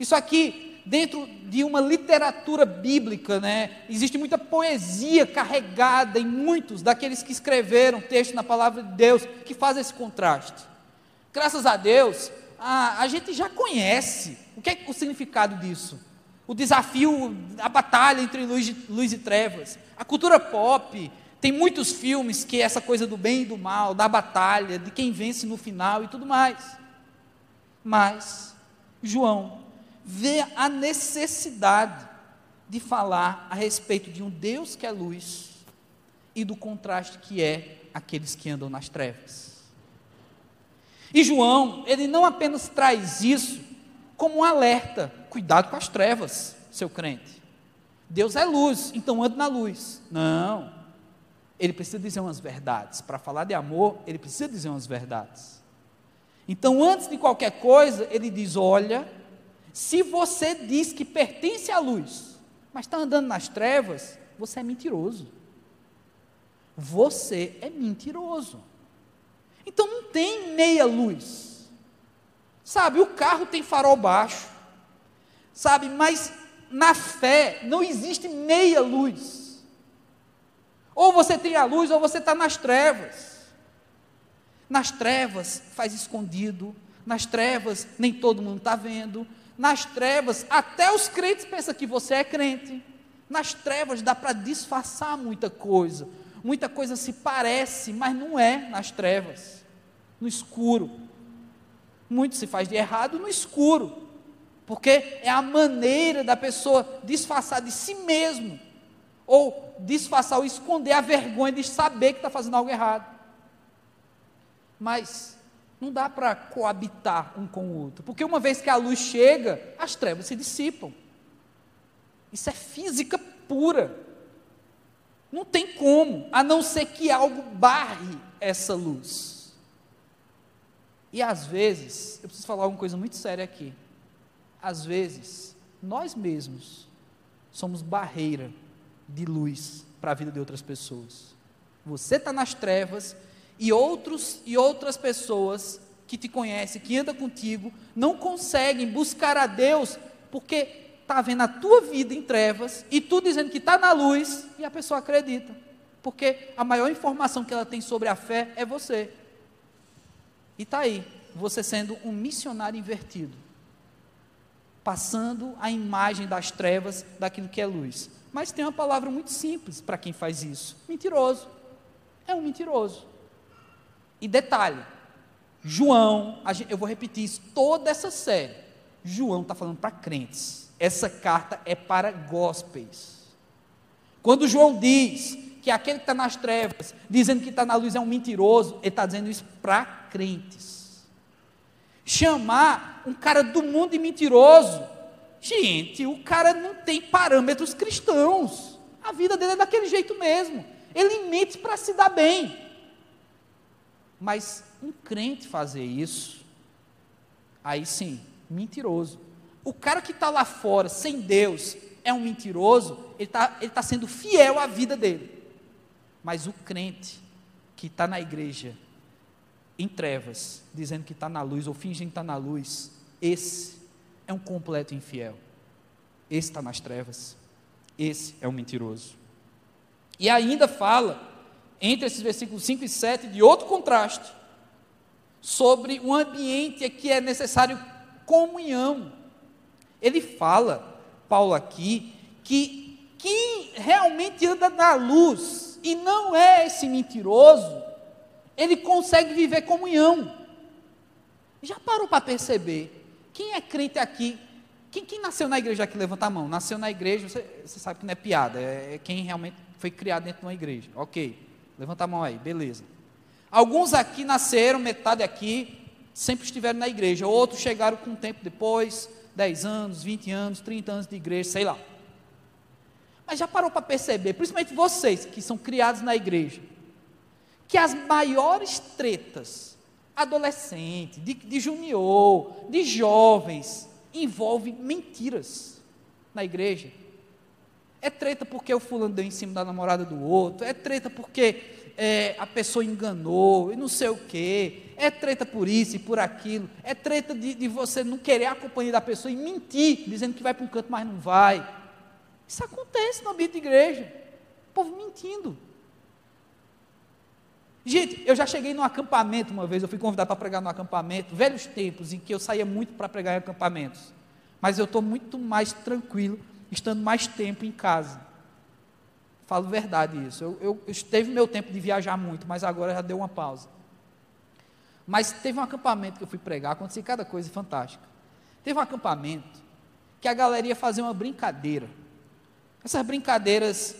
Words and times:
Isso 0.00 0.14
aqui, 0.14 0.80
dentro 0.86 1.28
de 1.44 1.62
uma 1.64 1.82
literatura 1.82 2.64
bíblica, 2.64 3.40
né, 3.40 3.82
existe 3.90 4.16
muita 4.16 4.38
poesia 4.38 5.26
carregada 5.26 6.18
em 6.18 6.24
muitos 6.24 6.80
daqueles 6.80 7.22
que 7.22 7.30
escreveram 7.30 8.00
texto 8.00 8.34
na 8.34 8.42
palavra 8.42 8.82
de 8.82 8.92
Deus 8.92 9.28
que 9.44 9.52
faz 9.52 9.76
esse 9.76 9.92
contraste. 9.92 10.66
Graças 11.30 11.66
a 11.66 11.76
Deus, 11.76 12.32
a, 12.58 13.02
a 13.02 13.06
gente 13.06 13.34
já 13.34 13.50
conhece 13.50 14.38
o 14.56 14.62
que 14.62 14.70
é 14.70 14.78
o 14.88 14.94
significado 14.94 15.56
disso 15.56 16.07
o 16.48 16.54
desafio, 16.54 17.36
a 17.58 17.68
batalha 17.68 18.22
entre 18.22 18.46
luz, 18.46 18.74
luz 18.88 19.12
e 19.12 19.18
trevas. 19.18 19.78
A 19.94 20.02
cultura 20.02 20.40
pop 20.40 21.12
tem 21.42 21.52
muitos 21.52 21.92
filmes 21.92 22.42
que 22.42 22.56
é 22.56 22.64
essa 22.64 22.80
coisa 22.80 23.06
do 23.06 23.18
bem 23.18 23.42
e 23.42 23.44
do 23.44 23.58
mal, 23.58 23.94
da 23.94 24.08
batalha, 24.08 24.78
de 24.78 24.90
quem 24.90 25.12
vence 25.12 25.44
no 25.44 25.58
final 25.58 26.02
e 26.02 26.08
tudo 26.08 26.24
mais. 26.24 26.74
Mas 27.84 28.56
João 29.02 29.60
vê 30.02 30.40
a 30.56 30.70
necessidade 30.70 32.08
de 32.66 32.80
falar 32.80 33.46
a 33.50 33.54
respeito 33.54 34.10
de 34.10 34.22
um 34.22 34.30
Deus 34.30 34.74
que 34.74 34.86
é 34.86 34.90
luz 34.90 35.50
e 36.34 36.46
do 36.46 36.56
contraste 36.56 37.18
que 37.18 37.42
é 37.42 37.82
aqueles 37.92 38.34
que 38.34 38.48
andam 38.48 38.70
nas 38.70 38.88
trevas. 38.88 39.64
E 41.12 41.22
João, 41.22 41.84
ele 41.86 42.06
não 42.06 42.24
apenas 42.24 42.68
traz 42.68 43.20
isso 43.20 43.67
como 44.18 44.40
um 44.40 44.44
alerta, 44.44 45.10
cuidado 45.30 45.70
com 45.70 45.76
as 45.76 45.88
trevas, 45.88 46.56
seu 46.70 46.90
crente. 46.90 47.40
Deus 48.10 48.34
é 48.34 48.44
luz, 48.44 48.90
então 48.94 49.22
ande 49.22 49.36
na 49.36 49.46
luz. 49.46 50.02
Não. 50.10 50.72
Ele 51.58 51.72
precisa 51.72 52.00
dizer 52.00 52.18
umas 52.18 52.40
verdades. 52.40 53.00
Para 53.00 53.18
falar 53.18 53.44
de 53.44 53.54
amor, 53.54 53.98
ele 54.06 54.18
precisa 54.18 54.48
dizer 54.48 54.68
umas 54.68 54.86
verdades. 54.86 55.62
Então, 56.48 56.82
antes 56.82 57.08
de 57.08 57.16
qualquer 57.16 57.60
coisa, 57.60 58.08
ele 58.10 58.28
diz: 58.28 58.56
olha, 58.56 59.08
se 59.72 60.02
você 60.02 60.54
diz 60.54 60.92
que 60.92 61.04
pertence 61.04 61.70
à 61.70 61.78
luz, 61.78 62.36
mas 62.72 62.86
está 62.86 62.96
andando 62.96 63.28
nas 63.28 63.48
trevas, 63.48 64.18
você 64.36 64.60
é 64.60 64.62
mentiroso. 64.64 65.28
Você 66.76 67.56
é 67.60 67.70
mentiroso. 67.70 68.60
Então 69.64 69.86
não 69.86 70.04
tem 70.10 70.54
meia 70.54 70.84
luz. 70.86 71.47
Sabe, 72.68 73.00
o 73.00 73.06
carro 73.06 73.46
tem 73.46 73.62
farol 73.62 73.96
baixo 73.96 74.58
sabe? 75.58 75.88
Mas 75.88 76.32
na 76.70 76.94
fé 76.94 77.62
não 77.64 77.82
existe 77.82 78.28
meia 78.28 78.80
luz. 78.80 79.58
Ou 80.94 81.12
você 81.12 81.36
tem 81.36 81.56
a 81.56 81.64
luz 81.64 81.90
ou 81.90 81.98
você 81.98 82.18
está 82.18 82.32
nas 82.32 82.56
trevas. 82.56 83.38
Nas 84.70 84.92
trevas 84.92 85.60
faz 85.74 85.92
escondido, 85.92 86.76
nas 87.04 87.26
trevas 87.26 87.88
nem 87.98 88.12
todo 88.12 88.40
mundo 88.40 88.58
está 88.58 88.76
vendo, 88.76 89.26
nas 89.56 89.84
trevas 89.84 90.46
até 90.48 90.92
os 90.92 91.08
crentes 91.08 91.44
pensam 91.44 91.74
que 91.74 91.86
você 91.88 92.14
é 92.14 92.24
crente. 92.24 92.80
Nas 93.28 93.52
trevas 93.52 94.00
dá 94.00 94.14
para 94.14 94.32
disfarçar 94.32 95.18
muita 95.18 95.50
coisa, 95.50 96.08
muita 96.44 96.68
coisa 96.68 96.94
se 96.94 97.14
parece, 97.14 97.92
mas 97.92 98.14
não 98.14 98.38
é 98.38 98.68
nas 98.68 98.92
trevas, 98.92 99.64
no 100.20 100.28
escuro. 100.28 101.07
Muito 102.08 102.36
se 102.36 102.46
faz 102.46 102.68
de 102.68 102.74
errado 102.74 103.18
no 103.18 103.28
escuro 103.28 104.08
porque 104.68 104.90
é 105.22 105.30
a 105.30 105.40
maneira 105.40 106.22
da 106.22 106.36
pessoa 106.36 107.00
disfarçar 107.02 107.62
de 107.62 107.72
si 107.72 107.94
mesmo, 107.94 108.60
ou 109.26 109.74
disfarçar 109.78 110.38
ou 110.38 110.44
esconder 110.44 110.92
a 110.92 111.00
vergonha 111.00 111.52
de 111.52 111.64
saber 111.64 112.12
que 112.12 112.18
está 112.18 112.28
fazendo 112.28 112.54
algo 112.54 112.68
errado. 112.68 113.06
Mas 114.78 115.38
não 115.80 115.90
dá 115.90 116.10
para 116.10 116.34
coabitar 116.36 117.32
um 117.38 117.46
com 117.46 117.64
o 117.66 117.82
outro, 117.82 118.04
porque 118.04 118.22
uma 118.22 118.38
vez 118.38 118.60
que 118.60 118.68
a 118.68 118.76
luz 118.76 118.98
chega, 118.98 119.74
as 119.78 119.94
trevas 119.94 120.26
se 120.26 120.36
dissipam. 120.36 120.92
Isso 122.30 122.50
é 122.50 122.52
física 122.52 123.16
pura. 123.48 123.98
Não 125.32 125.46
tem 125.46 125.72
como, 125.76 126.28
a 126.30 126.44
não 126.44 126.60
ser 126.60 126.84
que 126.84 127.10
algo 127.10 127.40
barre 127.54 128.18
essa 128.38 128.74
luz. 128.74 129.37
E 131.12 131.22
às 131.22 131.46
vezes, 131.46 132.20
eu 132.22 132.28
preciso 132.28 132.46
falar 132.46 132.66
uma 132.66 132.76
coisa 132.76 132.96
muito 132.96 133.16
séria 133.16 133.44
aqui 133.44 133.72
às 134.62 134.84
vezes, 134.84 135.56
nós 135.82 136.14
mesmos 136.14 136.86
somos 137.52 137.82
barreira 137.82 138.50
de 139.08 139.24
luz 139.24 139.84
para 140.00 140.10
a 140.10 140.14
vida 140.14 140.30
de 140.30 140.38
outras 140.38 140.60
pessoas. 140.60 141.34
Você 141.86 142.16
está 142.16 142.32
nas 142.32 142.54
trevas 142.54 143.16
E 143.60 143.72
outros 143.72 144.40
e 144.46 144.56
outras 144.56 144.96
pessoas 144.96 145.80
que 146.06 146.16
te 146.16 146.28
conhecem, 146.28 146.80
que 146.80 146.96
andam 146.96 147.12
contigo, 147.12 147.72
não 147.94 148.16
conseguem 148.16 148.88
buscar 148.88 149.36
a 149.36 149.48
Deus 149.48 149.98
porque 150.30 150.92
está 151.02 151.20
vendo 151.20 151.40
a 151.40 151.48
tua 151.48 151.80
vida 151.80 152.14
em 152.14 152.22
trevas 152.22 152.84
e 152.88 153.00
tu 153.00 153.20
dizendo 153.20 153.50
que 153.50 153.58
está 153.58 153.76
na 153.76 153.90
luz 153.90 154.46
e 154.60 154.64
a 154.64 154.70
pessoa 154.70 154.98
acredita. 154.98 155.52
Porque 156.04 156.52
a 156.56 156.62
maior 156.62 156.88
informação 156.88 157.44
que 157.44 157.52
ela 157.52 157.66
tem 157.66 157.80
sobre 157.80 158.08
a 158.08 158.14
fé 158.14 158.52
é 158.54 158.64
você. 158.64 159.12
E 160.58 160.64
está 160.64 160.80
aí, 160.80 161.06
você 161.34 161.62
sendo 161.62 161.96
um 162.04 162.10
missionário 162.10 162.78
invertido, 162.78 163.36
passando 164.82 165.54
a 165.60 165.70
imagem 165.70 166.26
das 166.26 166.50
trevas 166.50 167.06
daquilo 167.18 167.48
que 167.48 167.60
é 167.60 167.66
luz. 167.66 168.10
Mas 168.32 168.50
tem 168.50 168.64
uma 168.64 168.72
palavra 168.72 169.10
muito 169.10 169.30
simples 169.30 169.80
para 169.80 169.96
quem 169.96 170.12
faz 170.12 170.42
isso: 170.42 170.76
mentiroso. 170.88 171.46
É 172.26 172.34
um 172.34 172.42
mentiroso. 172.42 173.06
E 174.20 174.26
detalhe: 174.26 174.84
João, 175.62 176.40
eu 176.68 176.76
vou 176.76 176.88
repetir 176.88 177.24
isso 177.24 177.40
toda 177.54 177.90
essa 177.90 178.10
série. 178.10 178.54
João 179.04 179.42
está 179.42 179.54
falando 179.54 179.78
para 179.78 179.90
crentes. 179.90 180.68
Essa 180.78 181.08
carta 181.08 181.60
é 181.64 181.74
para 181.74 182.10
gospels. 182.10 183.18
Quando 184.22 184.48
João 184.48 184.78
diz 184.78 185.38
que 185.62 185.70
aquele 185.70 185.98
que 185.98 186.02
está 186.02 186.14
nas 186.14 186.36
trevas, 186.36 186.94
dizendo 187.08 187.42
que 187.42 187.50
está 187.50 187.64
na 187.64 187.74
luz, 187.74 187.94
é 187.94 188.00
um 188.00 188.06
mentiroso, 188.06 188.76
ele 188.80 188.88
está 188.88 189.06
dizendo 189.06 189.28
isso 189.28 189.44
para 189.62 189.97
crentes. 190.10 191.04
Chamar 192.04 193.02
um 193.06 193.12
cara 193.12 193.42
do 193.42 193.62
mundo 193.62 193.90
de 193.90 193.98
mentiroso, 193.98 194.82
gente, 195.40 196.06
o 196.06 196.22
cara 196.22 196.54
não 196.54 196.74
tem 196.74 197.00
parâmetros 197.00 197.74
cristãos. 197.74 198.78
A 199.02 199.12
vida 199.12 199.36
dele 199.36 199.52
é 199.52 199.56
daquele 199.56 199.86
jeito 199.86 200.18
mesmo. 200.18 200.64
Ele 200.94 201.28
mente 201.28 201.58
para 201.58 201.76
se 201.76 201.92
dar 201.94 202.08
bem. 202.08 202.56
Mas 204.20 204.64
um 204.82 204.90
crente 204.90 205.46
fazer 205.46 205.84
isso, 205.84 206.44
aí 207.62 207.86
sim, 207.86 208.20
mentiroso. 208.50 209.20
O 209.64 209.72
cara 209.72 210.00
que 210.00 210.12
está 210.12 210.30
lá 210.30 210.44
fora, 210.44 210.88
sem 210.88 211.20
Deus, 211.20 211.76
é 212.02 212.12
um 212.12 212.20
mentiroso, 212.20 212.98
ele 213.18 213.24
está 213.24 213.58
ele 213.60 213.70
tá 213.70 213.82
sendo 213.82 214.06
fiel 214.08 214.58
à 214.58 214.66
vida 214.66 214.96
dele. 214.96 215.30
Mas 216.22 216.46
o 216.46 216.52
crente 216.52 217.20
que 217.76 217.86
está 217.86 218.06
na 218.06 218.20
igreja, 218.20 218.76
em 219.78 219.86
trevas, 219.86 220.62
dizendo 220.74 221.04
que 221.04 221.12
está 221.12 221.28
na 221.28 221.40
luz, 221.42 221.66
ou 221.66 221.74
fingindo 221.74 222.08
que 222.08 222.12
está 222.12 222.24
na 222.24 222.36
luz, 222.36 222.90
esse 223.22 223.78
é 224.26 224.32
um 224.32 224.38
completo 224.38 224.94
infiel. 224.94 225.36
Esse 226.30 226.48
está 226.48 226.60
nas 226.60 226.80
trevas. 226.80 227.36
Esse 227.98 228.34
é 228.40 228.48
um 228.48 228.52
mentiroso. 228.52 229.16
E 230.18 230.28
ainda 230.28 230.66
fala, 230.66 231.20
entre 231.80 232.06
esses 232.06 232.20
versículos 232.20 232.64
5 232.64 232.84
e 232.84 232.88
7, 232.88 233.28
de 233.28 233.42
outro 233.42 233.66
contraste, 233.66 234.32
sobre 235.40 236.00
um 236.00 236.12
ambiente 236.12 236.88
que 236.90 237.10
é 237.10 237.20
necessário 237.20 237.78
comunhão. 238.26 239.12
Ele 240.02 240.20
fala, 240.20 241.00
Paulo 241.28 241.54
aqui, 241.54 242.12
que 242.42 243.08
quem 243.16 243.70
realmente 243.74 244.46
anda 244.46 244.68
na 244.68 244.94
luz 244.94 245.78
e 245.82 245.94
não 245.94 246.34
é 246.34 246.66
esse 246.66 246.88
mentiroso, 246.88 247.87
ele 248.58 248.76
consegue 248.76 249.32
viver 249.32 249.62
comunhão. 249.62 250.36
Já 251.62 251.78
parou 251.78 252.08
para 252.08 252.20
perceber? 252.20 253.06
Quem 253.32 253.54
é 253.54 253.60
crente 253.60 254.00
aqui? 254.00 254.36
Quem, 254.90 255.04
quem, 255.04 255.20
nasceu 255.20 255.48
na 255.48 255.58
igreja 255.58 255.84
aqui? 255.84 255.96
Levanta 255.96 256.26
a 256.26 256.30
mão. 256.30 256.48
Nasceu 256.48 256.76
na 256.76 256.90
igreja, 256.90 257.28
você, 257.28 257.44
você 257.64 257.78
sabe 257.78 258.00
que 258.00 258.06
não 258.06 258.12
é 258.12 258.16
piada, 258.16 258.58
é, 258.58 258.94
é 258.94 258.98
quem 258.98 259.22
realmente 259.22 259.56
foi 259.78 259.90
criado 259.90 260.24
dentro 260.24 260.40
de 260.40 260.46
uma 260.46 260.54
igreja. 260.54 260.90
Ok, 260.96 261.38
levanta 261.78 262.02
a 262.02 262.06
mão 262.06 262.22
aí, 262.22 262.36
beleza. 262.36 262.82
Alguns 263.50 263.94
aqui 263.94 264.24
nasceram, 264.24 264.78
metade 264.80 265.22
aqui, 265.22 265.78
sempre 266.12 266.44
estiveram 266.44 266.80
na 266.80 266.88
igreja, 266.88 267.26
outros 267.26 267.60
chegaram 267.60 267.96
com 267.96 268.10
um 268.10 268.16
tempo 268.16 268.40
depois, 268.42 269.08
10 269.36 269.64
anos, 269.64 270.02
20 270.02 270.30
anos, 270.32 270.60
30 270.60 270.92
anos 270.92 271.06
de 271.06 271.14
igreja, 271.14 271.48
sei 271.48 271.64
lá. 271.64 271.78
Mas 273.26 273.38
já 273.38 273.46
parou 273.46 273.70
para 273.70 273.82
perceber, 273.82 274.32
principalmente 274.32 274.74
vocês 274.74 275.24
que 275.24 275.40
são 275.40 275.56
criados 275.56 276.02
na 276.02 276.16
igreja, 276.16 276.60
que 277.68 277.76
as 277.76 277.92
maiores 277.92 278.78
tretas, 278.96 279.76
adolescente, 280.16 281.20
de, 281.20 281.34
de 281.34 281.60
junior, 281.60 282.64
de 282.70 282.82
jovens, 282.82 283.88
envolvem 284.12 284.72
mentiras 284.72 285.80
na 286.34 286.42
igreja. 286.42 286.90
É 288.00 288.08
treta 288.08 288.46
porque 288.46 288.72
o 288.72 288.80
fulano 288.80 289.14
deu 289.14 289.24
em 289.24 289.30
cima 289.30 289.52
da 289.52 289.64
namorada 289.64 290.04
do 290.04 290.20
outro, 290.22 290.66
é 290.66 290.72
treta 290.72 291.10
porque 291.10 291.92
é, 291.96 292.36
a 292.38 292.46
pessoa 292.46 292.84
enganou, 292.84 293.72
e 293.72 293.76
não 293.76 293.88
sei 293.88 294.08
o 294.08 294.16
quê, 294.16 294.84
é 294.96 295.10
treta 295.10 295.44
por 295.44 295.68
isso 295.68 295.96
e 295.96 295.98
por 295.98 296.18
aquilo, 296.18 296.70
é 296.82 296.94
treta 296.94 297.34
de, 297.34 297.54
de 297.54 297.68
você 297.68 298.02
não 298.02 298.16
querer 298.16 298.46
a 298.46 298.54
companhia 298.54 298.92
da 298.92 299.00
pessoa 299.00 299.30
e 299.30 299.36
mentir, 299.36 300.04
dizendo 300.06 300.34
que 300.34 300.42
vai 300.42 300.54
para 300.54 300.64
um 300.64 300.68
canto, 300.68 300.90
mas 300.90 301.06
não 301.06 301.18
vai. 301.18 301.76
Isso 302.46 302.64
acontece 302.64 303.22
no 303.22 303.30
ambiente 303.30 303.52
de 303.52 303.58
igreja, 303.58 304.12
o 304.70 304.72
povo 304.72 304.96
mentindo. 304.96 305.67
Gente, 307.88 308.22
eu 308.26 308.36
já 308.36 308.44
cheguei 308.44 308.74
num 308.74 308.82
acampamento 308.82 309.50
uma 309.50 309.66
vez, 309.66 309.82
eu 309.82 309.88
fui 309.88 309.98
convidado 309.98 310.26
para 310.26 310.36
pregar 310.36 310.60
no 310.60 310.68
acampamento, 310.68 311.34
velhos 311.34 311.64
tempos 311.64 312.12
em 312.12 312.18
que 312.18 312.34
eu 312.34 312.38
saía 312.38 312.66
muito 312.66 312.92
para 312.92 313.08
pregar 313.08 313.32
em 313.32 313.38
acampamentos, 313.38 314.12
mas 314.60 314.78
eu 314.78 314.84
estou 314.84 315.00
muito 315.00 315.38
mais 315.38 315.72
tranquilo, 315.72 316.38
estando 316.70 317.00
mais 317.00 317.26
tempo 317.26 317.64
em 317.64 317.72
casa. 317.72 318.20
Falo 319.46 319.66
verdade 319.68 320.22
isso. 320.26 320.44
Eu, 320.44 320.58
eu, 320.60 320.82
eu 320.86 320.94
teve 321.04 321.32
meu 321.32 321.48
tempo 321.48 321.72
de 321.72 321.80
viajar 321.80 322.18
muito, 322.18 322.46
mas 322.46 322.62
agora 322.62 322.92
já 322.92 323.00
deu 323.00 323.16
uma 323.16 323.28
pausa. 323.28 323.70
Mas 325.06 325.32
teve 325.32 325.58
um 325.58 325.62
acampamento 325.62 326.18
que 326.18 326.24
eu 326.24 326.28
fui 326.28 326.38
pregar, 326.38 326.72
aconteceu 326.72 327.02
cada 327.02 327.24
coisa 327.24 327.48
fantástica. 327.48 328.04
Teve 328.62 328.78
um 328.78 328.82
acampamento 328.82 329.62
que 330.20 330.28
a 330.28 330.34
galera 330.34 330.66
ia 330.66 330.76
fazer 330.76 331.00
uma 331.00 331.14
brincadeira. 331.14 331.88
Essas 332.84 333.06
brincadeiras 333.06 333.96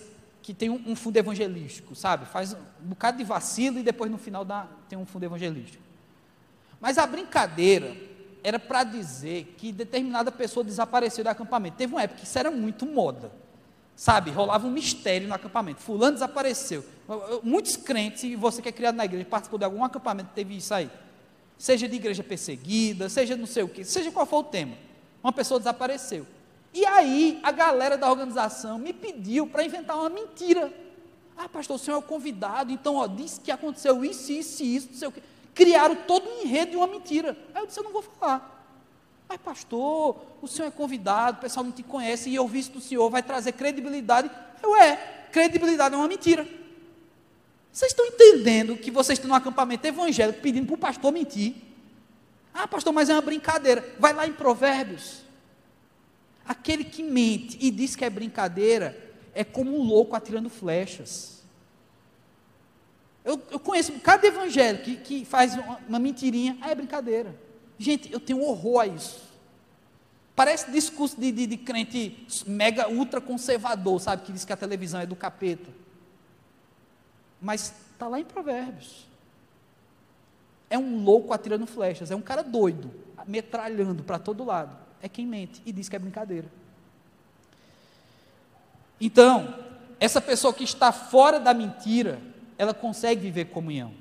que 0.49 0.55
tem 0.55 0.71
um, 0.71 0.83
um 0.87 0.97
fundo 0.97 1.15
evangelístico, 1.19 1.95
sabe? 1.95 2.25
Faz 2.25 2.55
um 2.55 2.89
bocado 2.89 3.19
de 3.19 3.25
vacilo 3.25 3.79
e 3.81 3.83
depois 3.83 4.11
no 4.11 4.17
final 4.17 4.47
dá, 4.47 4.67
tem 4.89 4.99
um 4.99 5.05
fundo 5.05 5.25
evangelístico. 5.25 5.85
Mas 6.81 6.97
a 6.97 7.07
brincadeira 7.07 7.95
era 8.43 8.59
para 8.59 8.83
dizer 8.83 9.55
que 9.59 9.71
determinada 9.71 10.33
pessoa 10.33 10.65
desapareceu 10.65 11.23
do 11.23 11.29
acampamento. 11.29 11.77
Teve 11.77 11.93
uma 11.93 12.03
época 12.03 12.21
que 12.21 12.27
isso 12.27 12.39
era 12.39 12.51
muito 12.51 12.87
moda. 12.87 13.31
Sabe, 13.95 14.31
rolava 14.31 14.67
um 14.67 14.71
mistério 14.71 15.29
no 15.29 15.35
acampamento. 15.35 15.83
Fulano 15.83 16.15
desapareceu. 16.15 16.83
Muitos 17.43 17.77
crentes, 17.77 18.25
e 18.25 18.35
você 18.35 18.63
que 18.63 18.71
é 18.71 18.73
criado 18.73 18.95
na 18.95 19.05
igreja, 19.05 19.27
participou 19.27 19.59
de 19.59 19.67
algum 19.67 19.85
acampamento, 19.85 20.31
teve 20.35 20.57
isso 20.57 20.73
aí. 20.73 20.91
Seja 21.59 21.87
de 21.87 21.97
igreja 21.97 22.25
perseguida, 22.25 23.11
seja 23.11 23.37
não 23.37 23.45
sei 23.45 23.65
o 23.65 23.69
que, 23.69 23.85
seja 23.85 24.11
qual 24.11 24.25
for 24.25 24.39
o 24.39 24.45
tema. 24.45 24.77
Uma 25.23 25.31
pessoa 25.31 25.61
desapareceu. 25.61 26.27
E 26.73 26.85
aí, 26.85 27.41
a 27.43 27.51
galera 27.51 27.97
da 27.97 28.11
organização 28.11 28.79
me 28.79 28.93
pediu 28.93 29.47
para 29.47 29.65
inventar 29.65 29.97
uma 29.97 30.09
mentira. 30.09 30.73
Ah, 31.37 31.49
pastor, 31.49 31.77
o 31.77 31.79
senhor 31.79 31.97
é 31.97 31.99
o 31.99 32.03
convidado, 32.03 32.73
então, 32.73 32.97
ó, 32.97 33.07
disse 33.07 33.41
que 33.41 33.51
aconteceu 33.51 34.05
isso, 34.05 34.33
isso 34.33 34.63
isso, 34.63 34.89
não 34.91 34.99
sei 34.99 35.09
o 35.09 35.13
que. 35.13 35.23
Criaram 35.55 35.95
todo 35.95 36.29
um 36.29 36.43
enredo 36.43 36.73
de 36.73 36.77
uma 36.77 36.87
mentira. 36.87 37.37
Aí 37.55 37.63
eu 37.63 37.67
disse, 37.67 37.79
eu 37.79 37.85
não 37.85 37.93
vou 37.93 38.03
falar. 38.03 38.59
Mas, 39.29 39.39
pastor, 39.39 40.17
o 40.41 40.49
senhor 40.49 40.69
é 40.69 40.71
convidado, 40.71 41.39
o 41.39 41.41
pessoal 41.41 41.65
não 41.65 41.73
te 41.73 41.83
conhece, 41.83 42.31
e 42.31 42.35
eu 42.35 42.47
visto 42.47 42.75
do 42.75 42.81
senhor 42.81 43.09
vai 43.11 43.23
trazer 43.23 43.53
credibilidade. 43.53 44.31
Eu 44.63 44.75
é, 44.77 44.97
credibilidade 45.31 45.95
é 45.95 45.99
uma 45.99 46.09
mentira. 46.09 46.47
Vocês 47.71 47.93
estão 47.93 48.07
entendendo 48.07 48.77
que 48.77 48.91
vocês 48.91 49.19
estão 49.19 49.29
no 49.29 49.35
acampamento 49.35 49.87
evangélico 49.87 50.41
pedindo 50.41 50.67
para 50.67 50.75
o 50.75 50.79
pastor 50.79 51.13
mentir? 51.13 51.55
Ah, 52.53 52.67
pastor, 52.67 52.93
mas 52.93 53.09
é 53.09 53.13
uma 53.13 53.23
brincadeira. 53.23 53.95
Vai 54.01 54.13
lá 54.13 54.27
em 54.27 54.33
Provérbios. 54.33 55.23
Aquele 56.49 56.83
que 56.83 57.03
mente 57.03 57.59
e 57.61 57.71
diz 57.71 57.95
que 57.95 58.07
é 58.07 58.09
brincadeira 58.09 58.99
é 59.35 59.45
como 59.45 59.79
um 59.79 59.83
louco 59.83 60.17
atirando 60.17 60.49
flechas. 60.49 61.43
Eu, 63.23 63.39
eu 63.51 63.61
conheço 63.61 63.93
de 63.93 64.27
evangélico 64.27 64.85
que, 64.85 64.97
que 64.97 65.25
faz 65.27 65.55
uma, 65.55 65.79
uma 65.87 65.99
mentirinha, 65.99 66.57
ah, 66.63 66.71
é 66.71 66.75
brincadeira. 66.75 67.39
Gente, 67.79 68.11
eu 68.11 68.19
tenho 68.19 68.41
horror 68.43 68.81
a 68.81 68.87
isso. 68.87 69.29
Parece 70.35 70.71
discurso 70.71 71.21
de, 71.21 71.31
de, 71.31 71.47
de 71.47 71.57
crente 71.59 72.27
mega 72.47 72.89
ultra 72.89 73.21
conservador, 73.21 74.01
sabe? 74.01 74.23
Que 74.23 74.33
diz 74.33 74.47
que 74.47 74.53
a 74.53 74.57
televisão 74.57 75.01
é 75.01 75.07
do 75.07 75.15
capeta. 75.15 75.71
Mas 77.43 77.75
está 77.93 78.09
lá 78.09 78.19
em 78.19 78.25
Provérbios. 78.25 79.07
É 80.71 80.79
um 80.79 81.05
louco 81.05 81.35
atirando 81.35 81.67
flechas, 81.67 82.11
é 82.11 82.17
um 82.17 82.23
cara 82.23 82.43
doido, 82.43 82.91
metralhando 83.27 84.03
para 84.03 84.19
todo 84.19 84.45
lado. 84.45 84.88
É 85.03 85.09
quem 85.09 85.27
mente 85.27 85.63
e 85.65 85.73
diz 85.73 85.89
que 85.89 85.97
é 85.97 85.99
brincadeira. 85.99 86.49
Então, 89.01 89.55
essa 90.01 90.21
pessoa 90.21 90.53
que 90.53 90.65
está 90.65 90.93
fora 90.93 91.39
da 91.39 91.55
mentira, 91.55 92.21
ela 92.57 92.75
consegue 92.75 93.21
viver 93.21 93.47
comunhão. 93.47 93.93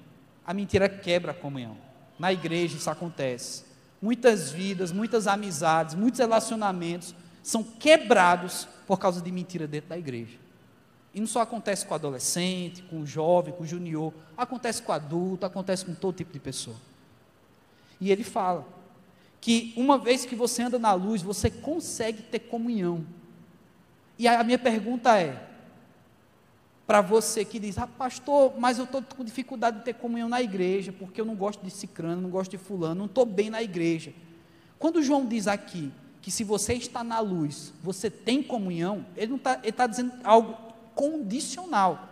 A 0.45 0.53
mentira 0.53 0.89
quebra 0.89 1.31
a 1.31 1.35
comunhão. 1.35 1.77
Na 2.17 2.33
igreja 2.33 2.77
isso 2.77 2.89
acontece. 2.89 3.65
Muitas 4.01 4.51
vidas, 4.51 4.91
muitas 4.91 5.27
amizades, 5.27 5.95
muitos 5.95 6.19
relacionamentos 6.19 7.13
são 7.43 7.63
quebrados 7.63 8.67
por 8.85 8.99
causa 8.99 9.21
de 9.21 9.31
mentira 9.31 9.67
dentro 9.67 9.89
da 9.89 9.97
igreja. 9.97 10.37
E 11.13 11.19
não 11.19 11.27
só 11.27 11.41
acontece 11.41 11.85
com 11.85 11.93
o 11.93 11.95
adolescente, 11.95 12.83
com 12.83 13.01
o 13.01 13.07
jovem, 13.07 13.53
com 13.53 13.63
o 13.63 13.67
junior, 13.67 14.13
acontece 14.37 14.81
com 14.81 14.91
o 14.91 14.95
adulto, 14.95 15.45
acontece 15.45 15.85
com 15.85 15.93
todo 15.93 16.15
tipo 16.15 16.31
de 16.31 16.39
pessoa. 16.39 16.75
E 17.99 18.11
ele 18.11 18.23
fala 18.23 18.65
que 19.39 19.73
uma 19.77 19.97
vez 19.97 20.25
que 20.25 20.35
você 20.35 20.63
anda 20.63 20.79
na 20.79 20.93
luz, 20.93 21.21
você 21.21 21.49
consegue 21.49 22.21
ter 22.21 22.39
comunhão. 22.39 23.05
E 24.17 24.27
a 24.27 24.43
minha 24.43 24.57
pergunta 24.57 25.19
é: 25.19 25.47
para 26.85 27.01
você 27.01 27.43
que 27.43 27.59
diz, 27.59 27.77
ah, 27.77 27.85
pastor, 27.85 28.53
mas 28.57 28.77
eu 28.77 28.85
estou 28.85 29.01
com 29.01 29.23
dificuldade 29.23 29.79
de 29.79 29.83
ter 29.83 29.93
comunhão 29.93 30.29
na 30.29 30.41
igreja, 30.41 30.91
porque 30.91 31.19
eu 31.19 31.25
não 31.25 31.35
gosto 31.35 31.63
de 31.63 31.69
cicrano, 31.69 32.21
não 32.21 32.29
gosto 32.29 32.51
de 32.51 32.57
fulano, 32.57 32.95
não 32.95 33.05
estou 33.05 33.25
bem 33.25 33.49
na 33.49 33.61
igreja. 33.61 34.13
Quando 34.79 35.03
João 35.03 35.25
diz 35.25 35.47
aqui 35.47 35.91
que 36.21 36.31
se 36.31 36.43
você 36.43 36.73
está 36.73 37.03
na 37.03 37.19
luz, 37.19 37.73
você 37.83 38.09
tem 38.09 38.41
comunhão, 38.41 39.05
ele 39.15 39.35
está 39.35 39.57
tá 39.57 39.87
dizendo 39.87 40.13
algo 40.23 40.57
condicional. 40.95 42.09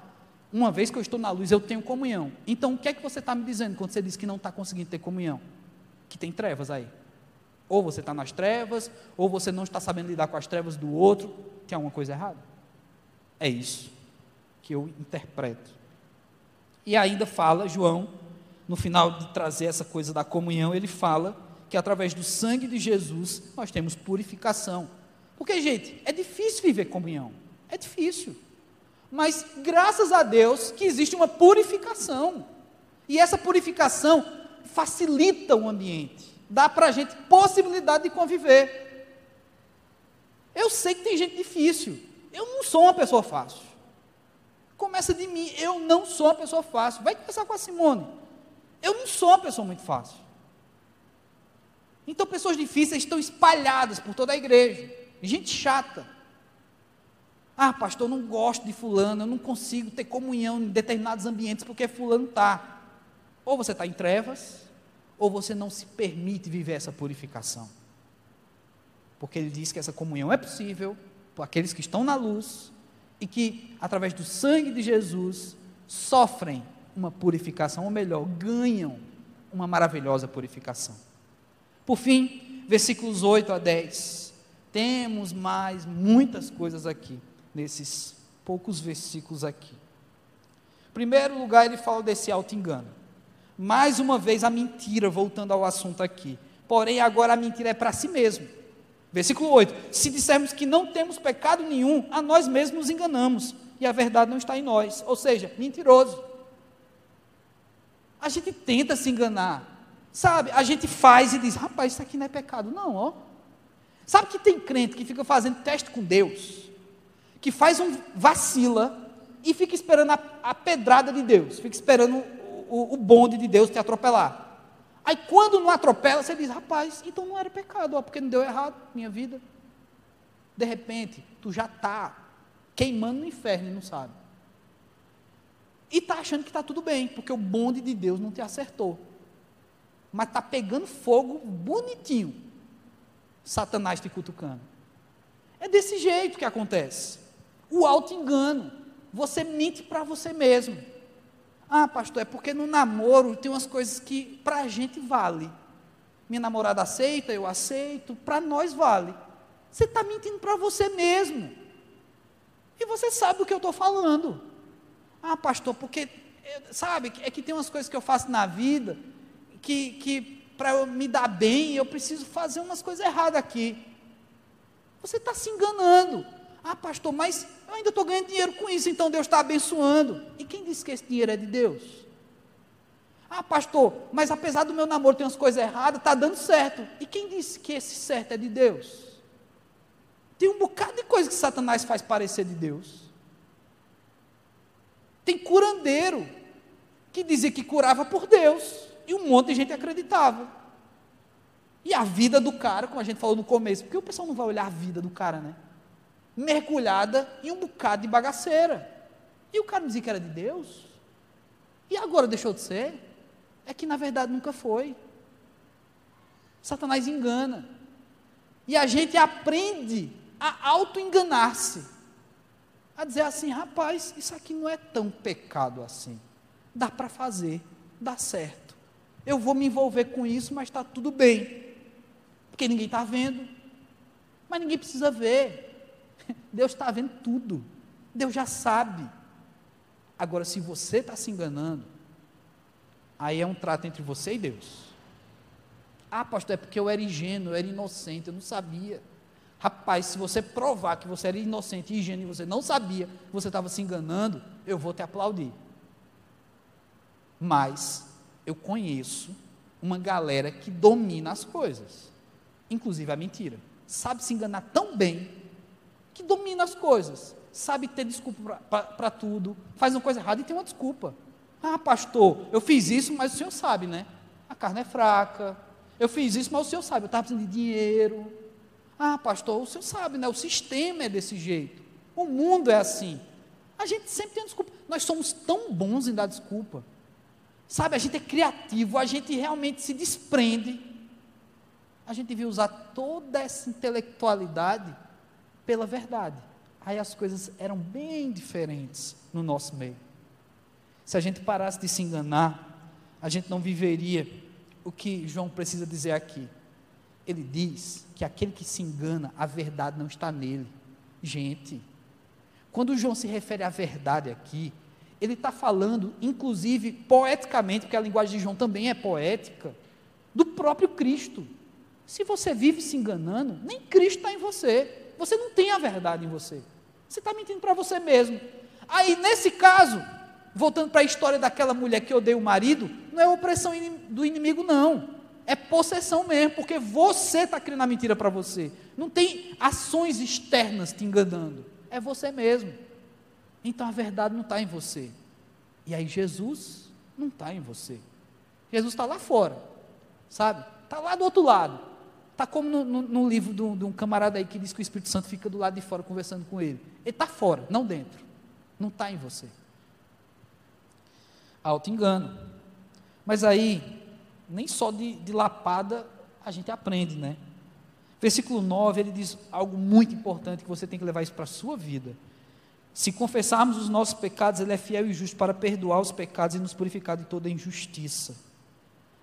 Uma 0.52 0.72
vez 0.72 0.90
que 0.90 0.98
eu 0.98 1.02
estou 1.02 1.20
na 1.20 1.32
luz, 1.32 1.52
eu 1.52 1.60
tenho 1.60 1.82
comunhão. 1.82 2.32
Então, 2.46 2.76
o 2.76 2.78
que 2.78 2.88
é 2.88 2.94
que 2.94 3.02
você 3.02 3.20
está 3.20 3.34
me 3.34 3.44
dizendo 3.44 3.76
quando 3.76 3.92
você 3.92 4.02
diz 4.02 4.16
que 4.16 4.26
não 4.26 4.36
está 4.36 4.52
conseguindo 4.52 4.90
ter 4.90 5.00
comunhão? 5.00 5.40
Que 6.08 6.18
tem 6.18 6.32
trevas 6.32 6.70
aí. 6.70 6.88
Ou 7.68 7.82
você 7.82 8.00
está 8.00 8.14
nas 8.14 8.32
trevas, 8.32 8.92
ou 9.18 9.28
você 9.28 9.52
não 9.52 9.64
está 9.64 9.80
sabendo 9.80 10.08
lidar 10.08 10.28
com 10.28 10.38
as 10.38 10.48
trevas 10.48 10.76
do 10.76 10.92
outro, 10.94 11.34
tem 11.68 11.76
alguma 11.76 11.92
coisa 11.92 12.14
errada. 12.14 12.38
É 13.40 13.50
isso 13.50 13.92
que 14.62 14.74
eu 14.74 14.88
interpreto. 15.00 15.72
E 16.86 16.96
ainda 16.96 17.26
fala, 17.26 17.68
João, 17.68 18.08
no 18.68 18.76
final 18.76 19.12
de 19.12 19.34
trazer 19.34 19.66
essa 19.66 19.84
coisa 19.84 20.14
da 20.14 20.24
comunhão, 20.24 20.74
ele 20.74 20.88
fala 20.88 21.36
que 21.70 21.78
através 21.78 22.14
do 22.14 22.24
sangue 22.24 22.68
de 22.68 22.78
Jesus 22.78 23.44
nós 23.56 23.72
temos 23.72 23.96
purificação. 23.96 24.90
Porque, 25.38 25.62
gente, 25.62 26.02
é 26.06 26.12
difícil 26.12 26.62
viver 26.62 26.86
comunhão. 26.86 27.32
É 27.70 27.78
difícil. 27.78 28.36
Mas 29.12 29.46
graças 29.64 30.12
a 30.12 30.24
Deus 30.24 30.72
que 30.72 30.86
existe 30.86 31.16
uma 31.16 31.28
purificação. 31.28 32.46
E 33.08 33.20
essa 33.20 33.38
purificação 33.38 34.26
facilita 34.64 35.56
o 35.56 35.70
ambiente. 35.70 36.35
Dá 36.50 36.70
para 36.70 36.88
a 36.88 36.92
gente 36.92 37.16
possibilidade 37.28 38.04
de 38.04 38.10
conviver. 38.10 38.86
Eu 40.54 40.70
sei 40.70 40.96
que 40.96 41.04
tem 41.04 41.18
gente 41.18 41.36
difícil. 41.36 42.00
Eu 42.32 42.46
não 42.46 42.64
sou 42.64 42.84
uma 42.84 42.94
pessoa 42.94 43.24
fácil. 43.24 43.62
Começa 44.78 45.14
de 45.14 45.28
mim. 45.28 45.52
Eu 45.58 45.80
não 45.80 46.06
sou 46.06 46.28
uma 46.28 46.36
pessoa 46.36 46.64
fácil. 46.64 47.04
Vai 47.04 47.16
conversar 47.16 47.46
com 47.46 47.54
a 47.54 47.58
Simone. 47.58 48.08
Eu 48.82 48.94
não 48.94 49.08
sou 49.08 49.30
uma 49.30 49.40
pessoa 49.40 49.66
muito 49.66 49.82
fácil. 49.82 50.18
Então, 52.08 52.26
pessoas 52.26 52.56
difíceis 52.56 53.04
estão 53.04 53.18
espalhadas 53.18 54.00
por 54.00 54.14
toda 54.14 54.34
a 54.34 54.38
igreja. 54.38 54.94
Gente 55.22 55.50
chata. 55.50 56.08
Ah, 57.58 57.74
pastor, 57.74 58.10
eu 58.10 58.18
não 58.18 58.28
gosto 58.28 58.66
de 58.66 58.74
fulano, 58.74 59.24
eu 59.24 59.28
não 59.28 59.38
consigo 59.38 59.90
ter 59.90 60.04
comunhão 60.04 60.60
em 60.60 60.68
determinados 60.68 61.26
ambientes 61.26 61.64
porque 61.64 61.88
fulano 61.88 62.26
está. 62.26 62.82
Ou 63.46 63.58
você 63.58 63.72
está 63.72 63.86
em 63.86 63.94
trevas, 63.94 64.65
ou 65.18 65.30
você 65.30 65.56
não 65.56 65.70
se 65.70 65.86
permite 65.86 66.50
viver 66.50 66.74
essa 66.74 66.92
purificação. 66.92 67.70
Porque 69.20 69.40
ele 69.40 69.50
diz 69.50 69.72
que 69.72 69.80
essa 69.80 69.94
comunhão 69.94 70.32
é 70.32 70.38
possível 70.38 70.98
por 71.36 71.44
aqueles 71.44 71.74
que 71.74 71.82
estão 71.82 72.04
na 72.04 72.16
luz 72.16 72.72
e 73.20 73.26
que, 73.26 73.76
através 73.80 74.14
do 74.14 74.24
sangue 74.24 74.72
de 74.72 74.82
Jesus, 74.82 75.56
sofrem 75.88 76.64
uma 76.96 77.12
purificação, 77.12 77.86
ou 77.86 77.92
melhor, 77.92 78.26
ganham 78.26 78.98
uma 79.52 79.68
maravilhosa 79.68 80.28
purificação. 80.28 80.96
Por 81.86 81.98
fim, 81.98 82.64
versículos 82.68 83.24
8 83.24 83.54
a 83.54 83.60
10. 83.60 84.34
Temos 84.72 85.32
mais 85.32 85.86
muitas 85.86 86.50
coisas 86.50 86.86
aqui, 86.86 87.20
nesses 87.54 88.16
poucos 88.44 88.80
versículos 88.80 89.44
aqui. 89.44 89.74
Em 90.90 90.94
primeiro 90.94 91.38
lugar, 91.38 91.66
ele 91.66 91.78
fala 91.78 92.04
desse 92.04 92.32
auto-engano. 92.32 92.88
Mais 93.58 94.00
uma 94.00 94.18
vez, 94.18 94.44
a 94.44 94.50
mentira, 94.50 95.10
voltando 95.10 95.52
ao 95.52 95.64
assunto 95.64 96.04
aqui. 96.04 96.38
Porém, 96.68 97.00
agora 97.00 97.34
a 97.34 97.38
mentira 97.38 97.70
é 97.70 97.74
para 97.74 97.94
si 97.94 98.08
mesmo. 98.08 98.48
Versículo 99.12 99.50
8: 99.52 99.94
Se 99.94 100.10
dissermos 100.10 100.52
que 100.52 100.66
não 100.66 100.88
temos 100.88 101.18
pecado 101.18 101.64
nenhum, 101.64 102.08
a 102.12 102.22
nós 102.22 102.48
mesmos 102.48 102.80
nos 102.80 102.90
enganamos, 102.90 103.56
e 103.80 103.86
a 103.86 103.92
verdade 103.92 104.30
não 104.30 104.38
está 104.38 104.58
em 104.58 104.62
nós. 104.62 105.04
Ou 105.08 105.16
seja, 105.16 105.52
mentiroso. 105.58 106.24
A 108.20 108.30
gente 108.30 108.52
tenta 108.52 108.96
se 108.96 109.10
enganar, 109.10 109.76
Sabe, 110.16 110.50
a 110.52 110.64
gente 110.64 110.88
faz 110.88 111.34
e 111.34 111.38
diz, 111.38 111.56
rapaz, 111.56 111.92
isso 111.92 112.02
aqui 112.02 112.16
não 112.16 112.26
é 112.26 112.30
pecado. 112.30 112.72
Não, 112.72 112.96
ó. 112.96 113.12
Sabe 114.06 114.28
que 114.28 114.40
tem 114.40 114.58
crente 114.58 114.96
que 114.96 115.04
fica 115.04 115.26
fazendo 115.26 115.62
teste 115.62 115.92
com 115.92 116.02
Deus, 116.02 116.70
que 117.42 117.52
faz 117.52 117.82
um 117.82 117.98
vacila 118.16 119.12
e 119.44 119.54
fica 119.54 119.76
esperando 119.76 120.12
a, 120.12 120.20
a 120.42 120.56
pedrada 120.56 121.12
de 121.12 121.22
Deus, 121.22 121.60
fica 121.60 121.76
esperando 121.76 122.24
o, 122.76 122.94
o, 122.94 122.98
bonde 122.98 123.38
de 123.38 123.48
Deus 123.48 123.70
te 123.70 123.80
atropelar. 123.80 124.60
Aí 125.04 125.16
quando 125.16 125.60
não 125.60 125.70
atropela, 125.70 126.24
você 126.24 126.36
diz, 126.36 126.50
rapaz, 126.50 127.04
então 127.06 127.26
não 127.26 127.38
era 127.38 127.50
pecado, 127.50 127.96
ó, 127.96 128.02
porque 128.02 128.20
não 128.20 128.30
deu 128.30 128.42
errado 128.42 128.76
minha 128.94 129.10
vida. 129.10 129.40
De 130.58 130.66
repente, 130.66 131.24
tu 131.42 131.52
já 131.52 131.66
está 131.66 132.16
queimando 132.76 133.20
no 133.20 133.26
inferno 133.26 133.70
e 133.70 133.74
não 133.74 133.82
sabe. 133.82 134.14
E 135.92 136.00
está 136.00 136.16
achando 136.16 136.44
que 136.44 136.50
está 136.50 136.64
tudo 136.64 136.82
bem, 136.82 137.08
porque 137.08 137.32
o 137.32 137.38
bonde 137.38 137.82
de 137.82 137.94
Deus 137.94 138.20
não 138.20 138.32
te 138.32 138.42
acertou 138.42 139.00
mas 140.16 140.30
está 140.30 140.42
pegando 140.42 140.88
fogo 140.88 141.40
bonitinho. 141.40 142.34
Satanás 143.44 144.00
te 144.00 144.08
cutucando. 144.08 144.62
É 145.60 145.68
desse 145.68 145.98
jeito 145.98 146.38
que 146.38 146.46
acontece. 146.46 147.20
O 147.70 147.86
auto-engano. 147.86 148.72
Você 149.12 149.44
mente 149.44 149.84
para 149.84 150.06
você 150.06 150.32
mesmo. 150.32 150.82
Ah, 151.70 151.88
pastor, 151.88 152.22
é 152.22 152.26
porque 152.26 152.54
no 152.54 152.68
namoro 152.68 153.36
tem 153.36 153.52
umas 153.52 153.66
coisas 153.66 154.00
que 154.00 154.40
para 154.44 154.58
a 154.58 154.68
gente 154.68 155.00
vale. 155.00 155.50
Minha 156.30 156.40
namorada 156.40 156.82
aceita, 156.82 157.34
eu 157.34 157.46
aceito, 157.46 158.16
para 158.16 158.40
nós 158.40 158.74
vale. 158.74 159.14
Você 159.72 159.86
está 159.86 160.04
mentindo 160.04 160.40
para 160.40 160.56
você 160.56 160.90
mesmo. 160.90 161.52
E 162.80 162.86
você 162.86 163.12
sabe 163.12 163.40
do 163.40 163.46
que 163.46 163.54
eu 163.54 163.58
estou 163.58 163.72
falando. 163.72 164.42
Ah, 165.22 165.36
pastor, 165.36 165.74
porque, 165.74 166.08
sabe, 166.72 167.12
é 167.22 167.32
que 167.32 167.42
tem 167.42 167.54
umas 167.54 167.70
coisas 167.70 167.90
que 167.90 167.96
eu 167.96 168.02
faço 168.02 168.30
na 168.30 168.46
vida 168.46 168.98
que, 169.66 169.94
que 169.94 170.22
para 170.56 170.72
eu 170.72 170.86
me 170.86 171.08
dar 171.08 171.28
bem, 171.28 171.76
eu 171.76 171.86
preciso 171.86 172.26
fazer 172.26 172.60
umas 172.60 172.82
coisas 172.82 173.04
erradas 173.04 173.40
aqui. 173.40 173.84
Você 175.02 175.18
está 175.18 175.34
se 175.34 175.50
enganando. 175.50 176.26
Ah, 176.68 176.76
pastor, 176.76 177.14
mas 177.14 177.46
eu 177.68 177.76
ainda 177.76 177.90
estou 177.90 178.04
ganhando 178.04 178.26
dinheiro 178.26 178.54
com 178.54 178.68
isso, 178.68 178.90
então 178.90 179.12
Deus 179.12 179.28
está 179.28 179.40
abençoando. 179.40 180.26
E 180.40 180.44
quem 180.44 180.66
disse 180.66 180.84
que 180.84 180.90
esse 180.90 181.04
dinheiro 181.04 181.32
é 181.32 181.38
de 181.38 181.46
Deus? 181.46 181.84
Ah, 183.30 183.44
pastor, 183.44 183.94
mas 184.12 184.32
apesar 184.32 184.64
do 184.64 184.74
meu 184.74 184.88
namoro 184.88 185.16
ter 185.16 185.24
umas 185.24 185.36
coisas 185.36 185.62
erradas, 185.62 186.00
está 186.00 186.16
dando 186.16 186.36
certo. 186.36 186.82
E 187.00 187.06
quem 187.06 187.30
disse 187.30 187.60
que 187.60 187.74
esse 187.74 187.94
certo 187.94 188.32
é 188.32 188.38
de 188.38 188.50
Deus? 188.50 189.04
Tem 190.40 190.50
um 190.50 190.58
bocado 190.58 190.94
de 190.94 191.04
coisa 191.04 191.30
que 191.30 191.36
Satanás 191.36 191.84
faz 191.84 192.02
parecer 192.02 192.44
de 192.44 192.56
Deus. 192.56 193.02
Tem 195.24 195.38
curandeiro 195.38 196.28
que 197.14 197.24
dizia 197.24 197.52
que 197.52 197.64
curava 197.64 198.06
por 198.06 198.26
Deus. 198.26 198.88
E 199.06 199.14
um 199.14 199.28
monte 199.28 199.48
de 199.48 199.56
gente 199.56 199.72
acreditava. 199.72 200.50
E 201.84 201.94
a 201.94 202.04
vida 202.04 202.42
do 202.42 202.54
cara, 202.54 202.88
como 202.88 203.00
a 203.00 203.04
gente 203.04 203.20
falou 203.20 203.36
no 203.36 203.44
começo, 203.44 203.84
porque 203.84 203.98
o 203.98 204.02
pessoal 204.02 204.28
não 204.28 204.34
vai 204.34 204.48
olhar 204.48 204.66
a 204.66 204.70
vida 204.70 205.00
do 205.00 205.12
cara, 205.12 205.40
né? 205.40 205.56
Mergulhada 206.36 207.30
em 207.44 207.52
um 207.52 207.60
bocado 207.60 208.04
de 208.04 208.08
bagaceira. 208.08 208.92
E 209.54 209.60
o 209.60 209.64
cara 209.64 209.86
dizia 209.86 210.02
que 210.02 210.10
era 210.10 210.20
de 210.20 210.30
Deus. 210.30 210.86
E 211.90 211.98
agora 211.98 212.28
deixou 212.28 212.54
de 212.54 212.62
ser? 212.62 213.00
É 213.66 213.74
que 213.74 213.86
na 213.86 213.98
verdade 213.98 214.32
nunca 214.32 214.52
foi. 214.52 214.96
Satanás 216.62 217.08
engana. 217.08 217.68
E 218.68 218.76
a 218.76 218.86
gente 218.86 219.16
aprende 219.16 220.12
a 220.40 220.70
auto-enganar-se. 220.70 221.86
A 222.98 223.06
dizer 223.06 223.22
assim, 223.22 223.50
rapaz, 223.50 224.14
isso 224.18 224.34
aqui 224.34 224.54
não 224.54 224.68
é 224.68 224.78
tão 224.78 225.10
pecado 225.10 225.84
assim. 225.84 226.20
Dá 226.74 226.90
para 226.90 227.10
fazer, 227.10 227.62
dá 228.00 228.18
certo 228.18 228.66
eu 229.26 229.40
vou 229.40 229.56
me 229.56 229.66
envolver 229.66 230.06
com 230.06 230.26
isso, 230.26 230.54
mas 230.54 230.68
está 230.68 230.84
tudo 230.84 231.10
bem, 231.10 231.74
porque 232.52 232.68
ninguém 232.68 232.86
está 232.86 233.04
vendo, 233.04 233.48
mas 234.48 234.62
ninguém 234.62 234.78
precisa 234.78 235.10
ver, 235.10 235.65
Deus 236.52 236.72
está 236.74 236.90
vendo 236.92 237.10
tudo, 237.22 237.64
Deus 238.14 238.34
já 238.34 238.46
sabe. 238.46 239.10
Agora, 240.18 240.46
se 240.46 240.60
você 240.60 240.98
está 240.98 241.16
se 241.16 241.30
enganando, 241.30 241.84
aí 243.20 243.42
é 243.42 243.46
um 243.46 243.54
trato 243.54 243.86
entre 243.86 244.02
você 244.02 244.36
e 244.36 244.38
Deus. 244.38 244.86
Ah, 246.10 246.24
pastor, 246.24 246.54
é 246.54 246.58
porque 246.58 246.80
eu 246.80 246.90
era 246.90 247.02
ingênuo, 247.02 247.52
eu 247.52 247.56
era 247.56 247.68
inocente, 247.68 248.28
eu 248.28 248.34
não 248.34 248.42
sabia. 248.42 249.02
Rapaz, 249.60 250.06
se 250.08 250.18
você 250.18 250.42
provar 250.42 250.98
que 250.98 251.08
você 251.08 251.28
era 251.28 251.38
inocente 251.38 251.94
e 251.94 252.00
ingênuo 252.00 252.24
e 252.24 252.28
você 252.28 252.46
não 252.46 252.62
sabia 252.62 253.10
você 253.32 253.48
estava 253.48 253.68
se 253.68 253.82
enganando, 253.82 254.42
eu 254.66 254.78
vou 254.78 254.94
te 254.94 255.02
aplaudir. 255.02 255.52
Mas 257.40 258.08
eu 258.46 258.56
conheço 258.56 259.36
uma 259.82 259.98
galera 259.98 260.52
que 260.52 260.72
domina 260.72 261.32
as 261.32 261.44
coisas, 261.44 262.12
inclusive 262.70 263.12
a 263.12 263.16
mentira. 263.16 263.58
Sabe 263.86 264.24
se 264.24 264.34
enganar 264.34 264.62
tão 264.74 264.96
bem 264.96 265.30
que 266.16 266.24
domina 266.24 266.64
as 266.64 266.74
coisas. 266.74 267.36
sabe 267.52 267.88
ter 267.88 268.04
desculpa 268.04 268.60
para 268.98 269.12
tudo, 269.12 269.56
faz 269.76 269.94
uma 269.94 270.02
coisa 270.02 270.20
errada 270.20 270.42
e 270.42 270.44
tem 270.44 270.56
uma 270.56 270.64
desculpa. 270.64 271.14
Ah, 271.62 271.78
pastor, 271.78 272.48
eu 272.52 272.60
fiz 272.60 272.90
isso, 272.90 273.14
mas 273.14 273.34
o 273.34 273.38
senhor 273.38 273.52
sabe, 273.52 273.86
né? 273.86 274.06
A 274.50 274.56
carne 274.56 274.82
é 274.82 274.84
fraca. 274.84 275.58
Eu 276.00 276.10
fiz 276.10 276.36
isso, 276.36 276.52
mas 276.52 276.68
o 276.68 276.70
senhor 276.70 276.82
sabe, 276.82 277.04
eu 277.04 277.08
estava 277.08 277.24
precisando 277.24 277.48
de 277.48 277.54
dinheiro. 277.54 278.32
Ah, 278.98 279.18
pastor, 279.18 279.62
o 279.62 279.66
senhor 279.66 279.84
sabe, 279.84 280.18
né? 280.18 280.28
O 280.28 280.34
sistema 280.34 281.04
é 281.04 281.10
desse 281.10 281.38
jeito. 281.38 281.82
O 282.16 282.26
mundo 282.26 282.72
é 282.72 282.76
assim. 282.76 283.20
A 283.78 283.86
gente 283.86 284.10
sempre 284.10 284.36
tem 284.36 284.44
desculpa. 284.46 284.72
Nós 284.88 285.04
somos 285.04 285.34
tão 285.34 285.72
bons 285.72 286.08
em 286.08 286.14
dar 286.14 286.28
desculpa. 286.28 286.84
Sabe, 287.68 287.96
a 287.96 288.00
gente 288.00 288.16
é 288.16 288.20
criativo, 288.20 288.98
a 288.98 289.06
gente 289.06 289.34
realmente 289.36 289.82
se 289.82 289.94
desprende. 289.94 290.80
A 292.06 292.14
gente 292.14 292.28
devia 292.28 292.48
usar 292.48 292.68
toda 292.68 293.40
essa 293.40 293.70
intelectualidade 293.70 294.96
pela 295.66 295.86
verdade. 295.86 296.42
Aí 296.86 297.00
as 297.00 297.14
coisas 297.16 297.52
eram 297.58 297.78
bem 297.78 298.32
diferentes 298.32 299.16
no 299.34 299.42
nosso 299.42 299.76
meio. 299.76 299.96
Se 301.04 301.18
a 301.18 301.20
gente 301.20 301.42
parasse 301.42 301.80
de 301.80 301.88
se 301.88 302.02
enganar, 302.02 302.94
a 303.22 303.30
gente 303.30 303.50
não 303.50 303.60
viveria 303.60 304.28
o 304.84 304.92
que 304.92 305.28
João 305.28 305.50
precisa 305.50 305.86
dizer 305.86 306.12
aqui. 306.12 306.48
Ele 307.28 307.44
diz 307.44 308.06
que 308.14 308.24
aquele 308.24 308.52
que 308.52 308.64
se 308.64 308.84
engana, 308.84 309.34
a 309.36 309.46
verdade 309.46 309.98
não 309.98 310.06
está 310.06 310.32
nele. 310.32 310.68
Gente, 311.24 311.82
quando 312.72 312.96
João 312.96 313.16
se 313.16 313.26
refere 313.26 313.64
à 313.64 313.70
verdade 313.70 314.30
aqui, 314.30 314.72
ele 315.20 315.34
está 315.34 315.52
falando, 315.52 316.14
inclusive 316.22 316.92
poeticamente, 316.92 317.86
porque 317.86 317.98
a 317.98 318.02
linguagem 318.02 318.38
de 318.38 318.44
João 318.44 318.56
também 318.56 318.90
é 318.90 318.94
poética, 318.94 319.76
do 320.36 320.46
próprio 320.46 320.90
Cristo. 320.90 321.48
Se 322.06 322.24
você 322.24 322.54
vive 322.54 322.82
se 322.82 322.96
enganando, 322.98 323.58
nem 323.64 323.80
Cristo 323.80 324.18
está 324.18 324.32
em 324.32 324.38
você. 324.38 325.05
Você 325.18 325.38
não 325.38 325.52
tem 325.52 325.72
a 325.72 325.78
verdade 325.78 326.26
em 326.26 326.30
você. 326.30 326.62
Você 327.08 327.20
está 327.20 327.34
mentindo 327.34 327.60
para 327.60 327.74
você 327.74 328.00
mesmo. 328.00 328.40
Aí, 328.88 329.16
nesse 329.16 329.52
caso, 329.52 330.02
voltando 330.54 330.90
para 330.90 331.02
a 331.02 331.04
história 331.04 331.40
daquela 331.40 331.74
mulher 331.74 332.02
que 332.02 332.14
odeia 332.14 332.38
o 332.38 332.42
marido, 332.42 332.90
não 333.12 333.22
é 333.22 333.28
opressão 333.28 333.74
do 334.10 334.26
inimigo, 334.26 334.64
não. 334.64 335.16
É 335.46 335.56
possessão 335.56 336.26
mesmo, 336.26 336.56
porque 336.56 336.80
você 336.80 337.40
está 337.40 337.60
criando 337.60 337.82
a 337.82 337.88
mentira 337.88 338.16
para 338.16 338.30
você. 338.30 338.72
Não 338.98 339.10
tem 339.10 339.56
ações 339.60 340.20
externas 340.20 340.92
te 340.92 341.04
enganando. 341.04 341.66
É 341.90 342.00
você 342.00 342.32
mesmo. 342.32 342.74
Então 343.64 343.88
a 343.88 343.92
verdade 343.92 344.34
não 344.34 344.42
está 344.42 344.62
em 344.62 344.66
você. 344.66 345.12
E 345.86 345.94
aí 345.94 346.08
Jesus 346.08 346.90
não 347.18 347.28
está 347.28 347.54
em 347.54 347.60
você. 347.60 348.00
Jesus 348.72 348.94
está 348.94 349.06
lá 349.06 349.20
fora, 349.20 349.58
sabe? 350.30 350.66
Está 350.84 351.00
lá 351.00 351.16
do 351.16 351.24
outro 351.24 351.44
lado. 351.44 351.80
Está 352.36 352.46
como 352.46 352.70
no, 352.70 352.84
no, 352.84 353.02
no 353.02 353.30
livro 353.30 353.54
de 353.54 353.86
um, 353.86 353.94
camarada 353.94 354.38
aí 354.38 354.44
que 354.44 354.60
diz 354.60 354.74
que 354.74 354.80
o 354.80 354.82
Espírito 354.82 355.08
Santo 355.08 355.26
fica 355.26 355.50
do 355.50 355.58
lado 355.58 355.76
de 355.76 355.80
fora 355.80 356.04
conversando 356.04 356.44
com 356.50 356.62
ele. 356.62 356.82
Ele 357.06 357.12
está 357.12 357.26
fora, 357.26 357.66
não 357.70 357.86
dentro. 357.86 358.20
Não 358.78 358.90
está 358.90 359.10
em 359.10 359.16
você. 359.16 359.48
Auto-engano. 361.64 362.38
Mas 363.26 363.46
aí, 363.46 364.02
nem 364.50 364.68
só 364.68 364.92
de, 364.92 365.16
de 365.16 365.32
lapada 365.32 366.06
a 366.46 366.52
gente 366.52 366.70
aprende, 366.70 367.16
né? 367.16 367.38
Versículo 368.20 368.62
9, 368.62 369.00
ele 369.00 369.12
diz 369.14 369.38
algo 369.50 369.78
muito 369.78 370.14
importante 370.14 370.62
que 370.62 370.70
você 370.70 370.86
tem 370.86 371.00
que 371.00 371.06
levar 371.06 371.22
isso 371.22 371.32
para 371.32 371.46
a 371.46 371.48
sua 371.48 371.78
vida. 371.78 372.18
Se 372.94 373.14
confessarmos 373.14 373.78
os 373.78 373.88
nossos 373.88 374.14
pecados, 374.14 374.60
Ele 374.60 374.74
é 374.74 374.78
fiel 374.78 375.08
e 375.08 375.14
justo 375.14 375.38
para 375.38 375.54
perdoar 375.54 376.02
os 376.02 376.12
pecados 376.12 376.58
e 376.58 376.60
nos 376.60 376.74
purificar 376.74 377.16
de 377.16 377.24
toda 377.24 377.50
injustiça. 377.50 378.36